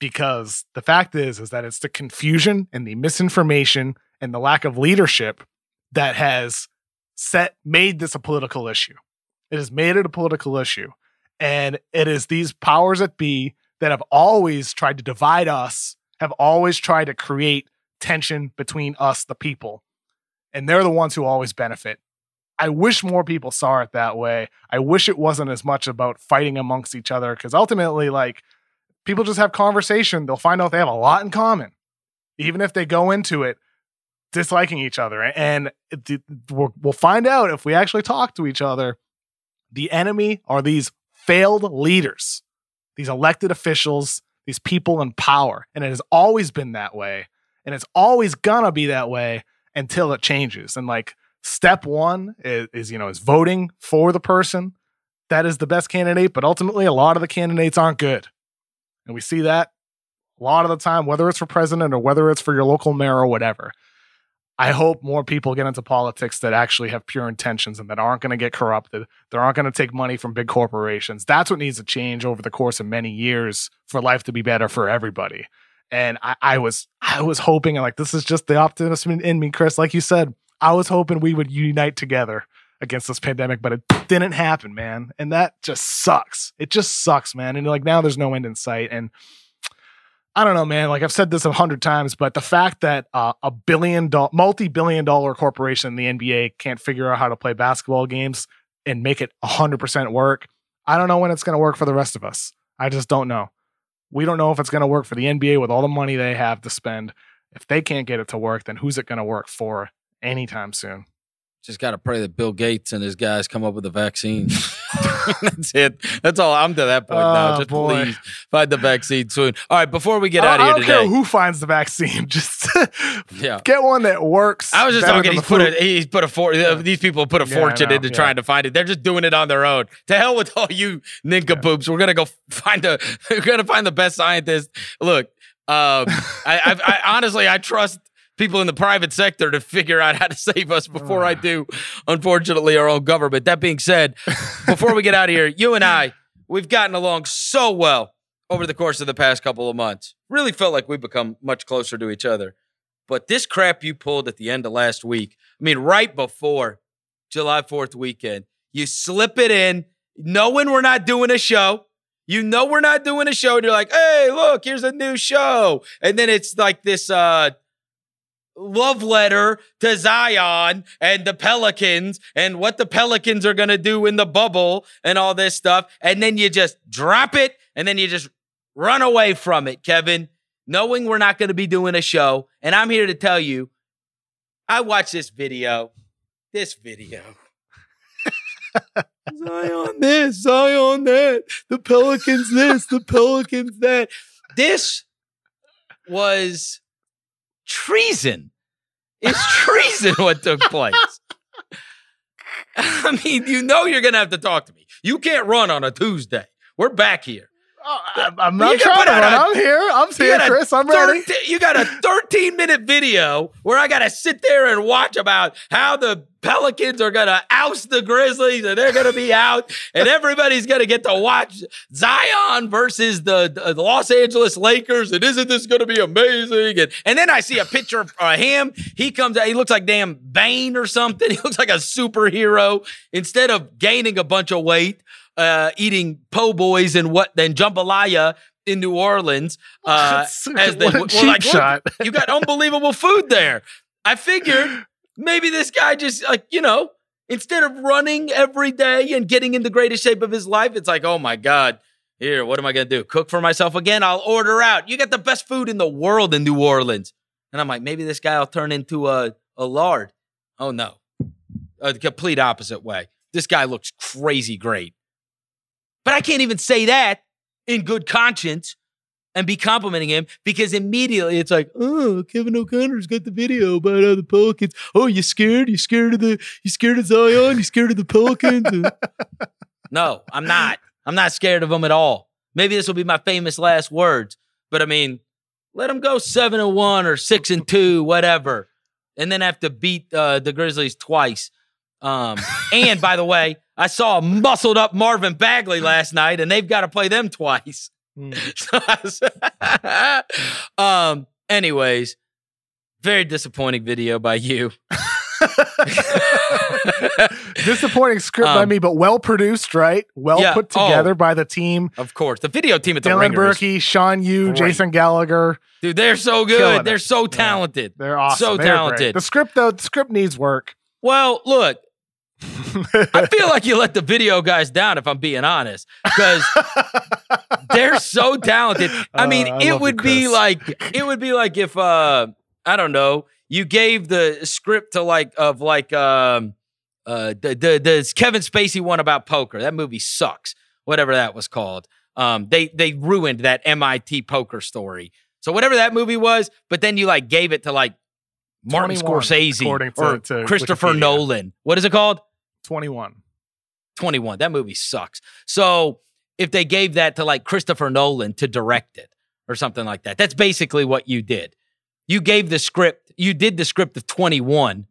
[0.00, 4.64] Because the fact is, is that it's the confusion and the misinformation and the lack
[4.64, 5.44] of leadership
[5.92, 6.68] that has
[7.16, 8.94] set made this a political issue.
[9.50, 10.88] It has made it a political issue.
[11.40, 16.32] And it is these powers that be that have always tried to divide us, have
[16.32, 17.68] always tried to create
[17.98, 19.82] tension between us, the people.
[20.52, 21.98] And they're the ones who always benefit.
[22.58, 24.48] I wish more people saw it that way.
[24.68, 28.42] I wish it wasn't as much about fighting amongst each other because ultimately, like,
[29.06, 30.26] people just have conversation.
[30.26, 31.72] They'll find out they have a lot in common,
[32.36, 33.56] even if they go into it
[34.32, 35.22] disliking each other.
[35.22, 35.72] And
[36.50, 38.98] we'll we'll find out if we actually talk to each other.
[39.72, 40.90] The enemy are these
[41.26, 42.42] failed leaders,
[42.96, 45.66] these elected officials, these people in power.
[45.74, 47.26] And it has always been that way.
[47.64, 49.44] And it's always gonna be that way
[49.74, 50.76] until it changes.
[50.76, 54.74] And like step one is, is you know, is voting for the person
[55.30, 56.32] that is the best candidate.
[56.32, 58.26] But ultimately, a lot of the candidates aren't good.
[59.06, 59.70] And we see that
[60.38, 62.92] a lot of the time, whether it's for president or whether it's for your local
[62.92, 63.72] mayor or whatever.
[64.60, 68.20] I hope more people get into politics that actually have pure intentions and that aren't
[68.20, 71.24] going to get corrupted, that aren't going to take money from big corporations.
[71.24, 74.42] That's what needs to change over the course of many years for life to be
[74.42, 75.46] better for everybody.
[75.90, 79.38] And I, I was I was hoping, like this is just the optimism in, in
[79.38, 79.78] me, Chris.
[79.78, 82.44] Like you said, I was hoping we would unite together
[82.82, 85.12] against this pandemic, but it didn't happen, man.
[85.18, 86.52] And that just sucks.
[86.58, 87.56] It just sucks, man.
[87.56, 88.90] And like now there's no end in sight.
[88.92, 89.08] And
[90.34, 90.88] I don't know, man.
[90.90, 94.30] Like I've said this a hundred times, but the fact that uh, a billion dollar,
[94.32, 98.46] multi-billion dollar corporation in the NBA can't figure out how to play basketball games
[98.86, 100.46] and make it hundred percent work,
[100.86, 102.52] I don't know when it's going to work for the rest of us.
[102.78, 103.48] I just don't know.
[104.12, 106.16] We don't know if it's going to work for the NBA with all the money
[106.16, 107.12] they have to spend.
[107.52, 109.90] If they can't get it to work, then who's it going to work for
[110.22, 111.06] anytime soon?
[111.62, 114.48] Just got to pray that Bill Gates and his guys come up with a vaccine.
[115.42, 116.00] That's it.
[116.22, 116.54] That's all.
[116.54, 117.54] I'm to that point now.
[117.54, 118.04] Oh, Just boy.
[118.04, 118.16] please
[118.50, 119.52] find the vaccine soon.
[119.68, 121.66] All right, before we get out I, out I don't here care who finds the
[121.66, 122.26] vaccine.
[122.28, 122.66] Just
[123.36, 123.60] yeah.
[123.62, 124.72] get one that works.
[124.72, 125.32] I was just talking.
[125.32, 128.14] He's put a he's put a for these people put a Yeah, fortune into yeah.
[128.14, 128.72] trying to find it.
[128.72, 129.84] They're just doing it on their own.
[130.06, 131.88] To hell with all you nincompoops.
[131.88, 132.98] We're gonna go find a.
[133.30, 134.70] We're gonna find the best scientist.
[135.00, 135.26] Look,
[135.68, 137.98] um, I, I, I honestly I trust
[138.40, 141.66] people in the private sector to figure out how to save us before I do.
[142.08, 143.44] Unfortunately, our own government.
[143.44, 144.14] That being said,
[144.66, 146.14] before we get out of here, you and I
[146.48, 148.14] we've gotten along so well
[148.48, 150.14] over the course of the past couple of months.
[150.30, 152.56] Really felt like we've become much closer to each other.
[153.06, 156.80] But this crap you pulled at the end of last week, I mean, right before
[157.30, 159.84] July 4th weekend, you slip it in,
[160.16, 161.86] knowing we're not doing a show.
[162.26, 163.56] You know we're not doing a show.
[163.56, 165.82] And you're like, hey, look, here's a new show.
[166.00, 167.50] And then it's like this uh
[168.60, 174.06] love letter to Zion and the Pelicans and what the Pelicans are going to do
[174.06, 175.90] in the bubble and all this stuff.
[176.00, 178.28] And then you just drop it and then you just
[178.74, 180.28] run away from it, Kevin,
[180.66, 182.48] knowing we're not going to be doing a show.
[182.62, 183.70] And I'm here to tell you,
[184.68, 185.90] I watched this video.
[186.52, 187.22] This video.
[189.38, 194.10] Zion this, Zion that, the Pelicans this, the Pelicans that.
[194.56, 195.04] This
[196.08, 196.80] was
[197.66, 198.49] treason.
[199.22, 200.94] It's treason what took place.
[202.76, 204.86] I mean, you know you're gonna have to talk to me.
[205.02, 206.46] You can't run on a Tuesday.
[206.76, 207.49] We're back here.
[207.84, 207.98] Oh,
[208.38, 209.22] I'm not trying to run.
[209.22, 209.88] a- I'm here.
[209.92, 210.72] I'm here, Chris.
[210.72, 211.22] I'm ready.
[211.22, 215.16] 13 You got a 13 minute video where I got to sit there and watch
[215.16, 219.30] about how the Pelicans are going to oust the Grizzlies and they're going to be
[219.32, 221.62] out and everybody's going to get to watch
[221.94, 225.12] Zion versus the, the Los Angeles Lakers.
[225.12, 226.78] And isn't this going to be amazing?
[226.78, 228.72] And, and then I see a picture of uh, him.
[228.96, 231.30] He comes out, he looks like damn Bane or something.
[231.30, 232.86] He looks like a superhero.
[233.12, 235.02] Instead of gaining a bunch of weight,
[235.36, 238.34] uh, eating po' boys and what then jambalaya
[238.66, 239.58] in New Orleans.
[239.82, 240.26] Uh,
[240.58, 241.82] as they what a well, cheap like, look, shot.
[242.04, 243.62] you got unbelievable food there.
[244.04, 244.84] I figured
[245.16, 246.90] maybe this guy just like you know
[247.28, 250.86] instead of running every day and getting in the greatest shape of his life, it's
[250.86, 251.80] like oh my god.
[252.18, 253.02] Here, what am I gonna do?
[253.02, 254.02] Cook for myself again?
[254.02, 254.90] I'll order out.
[254.90, 257.14] You got the best food in the world in New Orleans,
[257.50, 260.12] and I'm like, maybe this guy will turn into a a lard.
[260.58, 260.96] Oh no,
[261.80, 263.06] a complete opposite way.
[263.32, 264.94] This guy looks crazy great.
[266.04, 267.22] But I can't even say that
[267.66, 268.76] in good conscience
[269.34, 274.02] and be complimenting him because immediately it's like, oh, Kevin O'Connor's got the video about
[274.02, 274.74] how the Pelicans.
[274.94, 275.68] Oh, you scared?
[275.68, 276.40] You scared of the?
[276.64, 277.56] You scared of Zion?
[277.56, 278.66] You scared of the Pelicans?
[279.90, 280.78] no, I'm not.
[281.06, 282.30] I'm not scared of them at all.
[282.54, 284.36] Maybe this will be my famous last words,
[284.70, 285.20] but I mean,
[285.72, 288.68] let them go seven and one or six and two, whatever,
[289.16, 291.50] and then have to beat uh, the Grizzlies twice.
[292.02, 292.38] Um,
[292.72, 296.66] and by the way, I saw a muscled up Marvin Bagley last night, and they've
[296.66, 297.90] got to play them twice.
[298.56, 299.28] So
[300.78, 301.26] um.
[301.48, 302.16] Anyways,
[303.02, 304.70] very disappointing video by you.
[307.64, 310.04] Disappointing script by Um, me, but well produced, right?
[310.14, 310.54] Well Yeah.
[310.54, 310.86] put Oh.
[310.88, 311.90] together by the team.
[311.98, 314.56] of course, the video team at the Dylan Berkey, Sean Yu, great.
[314.56, 315.58] Jason Gallagher.
[315.82, 316.80] dude, they're so good.
[316.80, 316.84] it.
[316.84, 317.94] They're so talented.
[317.96, 318.38] They're awesome.
[318.38, 319.14] So They're great.
[319.14, 320.74] The script, though, the script needs work.
[321.02, 321.78] Well, look,
[322.42, 326.44] I feel like you let the video guys down, if I'm being honest, because
[327.72, 328.90] they're so talented.
[329.14, 330.62] I mean, Uh, I it would be like
[330.94, 332.28] it would be like if uh
[332.64, 336.54] I don't know, you gave the script to like of like um
[337.06, 339.60] uh the the, the Kevin Spacey one about poker.
[339.60, 340.54] That movie sucks.
[340.84, 341.86] Whatever that was called.
[342.16, 345.12] Um they they ruined that MIT poker story.
[345.40, 347.94] So whatever that movie was, but then you like gave it to like
[348.64, 350.98] Martin Scorsese to- or to Christopher Wikipedia.
[350.98, 351.52] Nolan.
[351.62, 352.20] What is it called?
[352.64, 353.22] 21.
[353.96, 354.38] 21.
[354.38, 355.20] That movie sucks.
[355.46, 356.00] So
[356.38, 359.10] if they gave that to like Christopher Nolan to direct it
[359.48, 361.56] or something like that, that's basically what you did.
[362.08, 364.86] You gave the script, you did the script of 21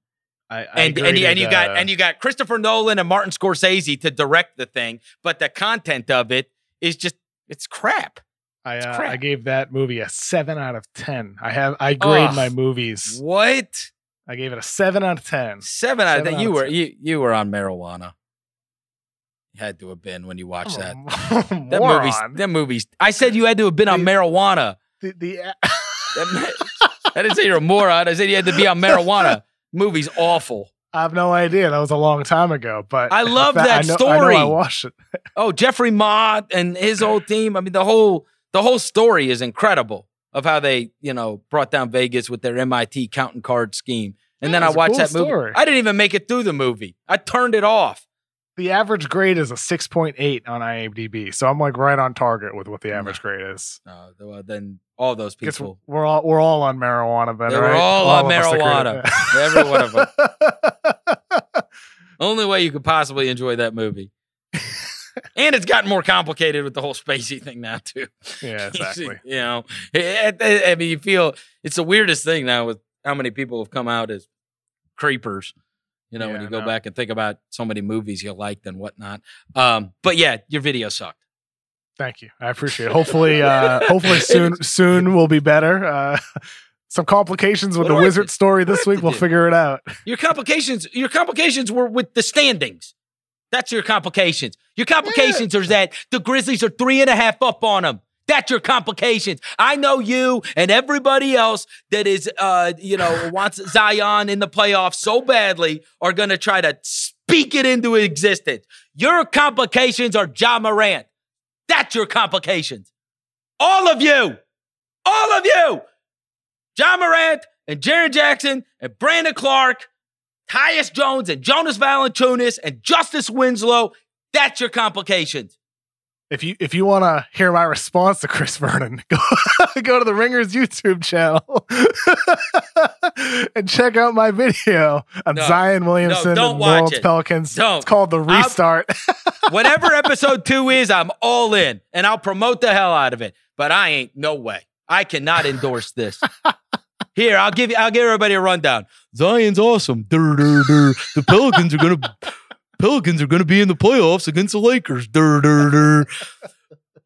[0.49, 3.07] I, I and and you, and you got uh, and you got Christopher Nolan and
[3.07, 6.49] Martin Scorsese to direct the thing, but the content of it
[6.81, 7.15] is just
[7.47, 8.19] it's crap.
[8.65, 9.01] I, uh.
[9.01, 11.35] I gave that movie a seven out of ten.
[11.41, 12.35] I have I grade Ugh.
[12.35, 13.19] my movies.
[13.21, 13.91] What
[14.29, 15.59] I gave it a seven out of ten.
[15.61, 16.35] seven out of that?
[16.35, 16.73] out You were 10.
[16.73, 18.13] you you were on marijuana.
[19.53, 20.95] You had to have been when you watched oh, that.
[21.51, 22.85] I'm That movie's that movie's.
[22.99, 24.75] I said you had to have been on marijuana.
[25.01, 25.37] The, the,
[26.15, 26.53] That-
[27.15, 28.07] I didn't say you're a moron.
[28.07, 29.41] I said you had to be on marijuana.
[29.73, 30.69] Movie's awful.
[30.93, 31.69] I have no idea.
[31.69, 32.85] That was a long time ago.
[32.87, 34.35] But I love the that I know, I, story.
[34.35, 34.93] know I watched it.
[35.35, 37.55] Oh, Jeffrey Mott and his whole team.
[37.55, 41.71] I mean, the whole the whole story is incredible of how they, you know, brought
[41.71, 44.15] down Vegas with their MIT counting card scheme.
[44.41, 45.25] And then I watched cool that movie.
[45.29, 45.51] story.
[45.55, 46.95] I didn't even make it through the movie.
[47.07, 48.05] I turned it off.
[48.55, 51.33] The average grade is a six point eight on IMDb.
[51.33, 53.79] So I'm like right on target with what the average grade is.
[53.87, 57.37] Uh, well, then all those people, we're all we're all on marijuana.
[57.37, 57.79] Then They were right?
[57.79, 59.09] all on us agree marijuana.
[59.37, 61.63] Every one of them.
[62.19, 64.11] only way you could possibly enjoy that movie.
[65.35, 68.07] and it's gotten more complicated with the whole Spacey thing now too.
[68.41, 69.19] yeah, exactly.
[69.23, 69.63] you know,
[69.95, 73.87] I mean, you feel it's the weirdest thing now with how many people have come
[73.87, 74.27] out as
[74.97, 75.53] creepers.
[76.11, 76.65] You know, when you go know.
[76.65, 79.21] back and think about so many movies you liked and whatnot.
[79.53, 81.23] Um, but yeah, your video sucked.
[81.99, 82.29] Thank you.
[82.39, 82.91] I appreciate it.
[82.93, 85.85] Hopefully, uh, hopefully soon soon will be better.
[85.85, 86.17] Uh,
[86.87, 88.31] some complications with What the wizard do?
[88.31, 89.03] story this I week.
[89.03, 89.19] We'll do?
[89.19, 89.81] figure it out.
[90.05, 92.95] Your complications, your complications were with the standings.
[93.51, 94.55] That's your complications.
[94.75, 98.01] Your complications are that the Grizzlies are three and a half up on them.
[98.27, 99.41] That's your complications.
[99.57, 104.47] I know you and everybody else that is, uh, you know, wants Zion in the
[104.47, 108.65] playoffs so badly are going to try to speak it into existence.
[108.93, 111.07] Your complications are Ja Morant.
[111.67, 112.91] That's your complications.
[113.59, 114.37] All of you.
[115.05, 115.81] All of you.
[116.77, 119.88] Ja Morant and Jaren Jackson and Brandon Clarke,
[120.49, 123.91] Tyus Jones and Jonas Valanciunas and Justice Winslow.
[124.33, 125.57] That's your complications.
[126.29, 129.17] If you if you want to hear my response to Chris Vernon, go,
[129.81, 131.65] go to the Ringers YouTube channel
[133.55, 135.47] and check out my video on No.
[135.47, 137.01] Zion Williamson don't and Orleans it.
[137.01, 137.55] Pelicans.
[137.55, 137.77] Don't.
[137.77, 138.91] It's called the restart.
[139.49, 143.33] Whatever episode two is, I'm all in and I'll promote the hell out of it.
[143.57, 144.67] But I ain't no way.
[144.87, 146.21] I cannot endorse this.
[147.19, 148.85] Here, I'll give you I'll give everybody a rundown.
[149.13, 150.05] Zion's awesome.
[150.09, 151.97] The Pelicans are gonna
[152.79, 155.05] Pelicans are gonna be in the playoffs against the Lakers.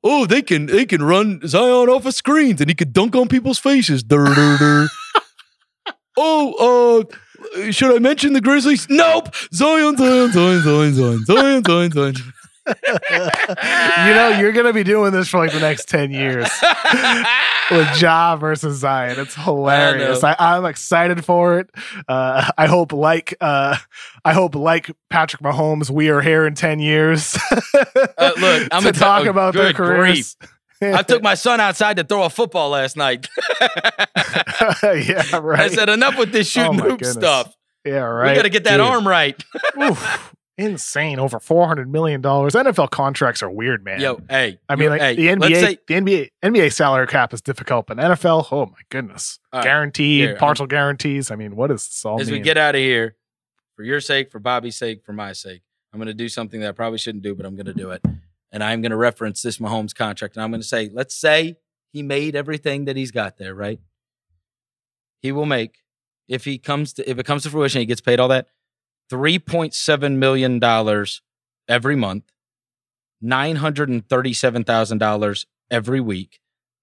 [0.04, 3.28] Oh, they can they can run Zion off of screens and he could dunk on
[3.28, 4.04] people's faces.
[4.04, 4.90] Dur, dur, dur.
[6.16, 7.10] Oh,
[7.58, 8.88] uh, should I mention the Grizzlies?
[8.88, 9.34] Nope.
[9.52, 12.16] Zion, Zion, Zion, Zion, Zion, Zion, Zion, Zion.
[12.66, 16.48] You know, you're gonna be doing this for like the next ten years
[17.72, 19.20] with Ja versus Zion.
[19.20, 20.24] It's hilarious.
[20.24, 21.70] I, I'm excited for it.
[22.08, 23.76] Uh, I hope, like, uh,
[24.24, 27.38] I hope, like Patrick Mahomes, we are here in ten years
[28.18, 30.38] Uh, look, I'm to gonna talk about their careers.
[30.82, 33.28] I took my son outside to throw a football last night.
[33.62, 35.60] yeah, right.
[35.60, 37.14] I said, enough with this shooting Oh hoop goodness.
[37.14, 37.56] stuff.
[37.86, 38.32] yeah, right.
[38.32, 38.86] We got to get that Dude.
[38.86, 39.42] arm right.
[39.82, 40.34] Oof.
[40.64, 41.20] Insane.
[41.20, 42.54] Over four hundred million dollars.
[42.54, 44.00] NFL contracts are weird, man.
[44.00, 44.60] Yo, hey.
[44.70, 47.88] I mean, you- like hey, the NBA, say- the NBA, NBA salary cap is difficult,
[47.88, 49.64] but NFL, oh my goodness, right.
[49.64, 51.32] guaranteed, Here, I'm- partial guarantees.
[51.32, 52.40] I mean, what is this all as mean?
[52.40, 53.16] we get out of here,
[53.76, 55.62] for your sake, for Bobby's sake, for my sake,
[55.92, 57.92] I'm going to do something that I probably shouldn't do, but I'm going to do
[57.92, 58.04] it.
[58.52, 60.36] And I'm going to reference this Mahomes contract.
[60.36, 61.56] And I'm going to say, let's say
[61.92, 63.80] he made everything that he's got there, right?
[65.22, 65.80] He will make,
[66.28, 68.48] if he comes to, if it comes to fruition, he gets paid all that,
[69.14, 70.60] $3.7 million
[71.68, 72.24] every month,
[73.24, 76.40] $937,000 every week,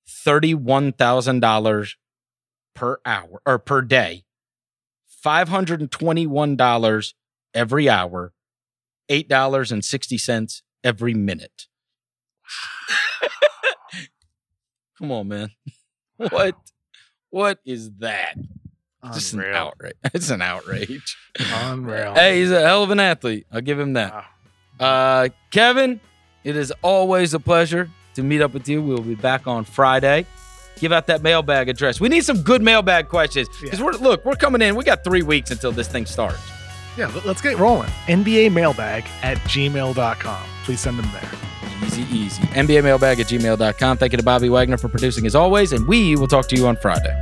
[0.09, 1.95] $31,000
[2.72, 4.22] per hour or per day,
[5.24, 7.14] $521
[7.53, 8.33] every hour,
[9.11, 11.66] $8.60 every minute.
[14.99, 15.51] Come on, man.
[16.16, 16.55] What?
[17.31, 18.37] What is that?
[19.15, 19.95] Just an outrage.
[20.15, 21.17] It's an outrage.
[21.39, 22.15] Unreal.
[22.15, 23.47] Hey, he's a hell of an athlete.
[23.53, 24.13] I'll give him that.
[24.79, 24.87] Wow.
[24.87, 26.01] Uh, Kevin,
[26.45, 28.83] it is always a pleasure to meet up with you.
[28.83, 30.27] We'll be back on Friday.
[30.79, 32.01] Give out that mailbag address.
[32.01, 33.85] We need some good mailbag questions because Yeah.
[33.85, 34.75] we're look, we're coming in.
[34.77, 36.41] We got three weeks until this thing starts.
[36.97, 37.89] Yeah, let- let's get rolling.
[38.09, 40.43] NBA mailbag at gmail.com.
[40.65, 41.31] Please send them there.
[41.87, 42.43] Easy, easy.
[42.55, 43.97] NBA mailbag at gmail.com.
[43.99, 46.67] Thank you to Bobby Wagner for producing as always, and we will talk to you
[46.67, 47.15] on Friday.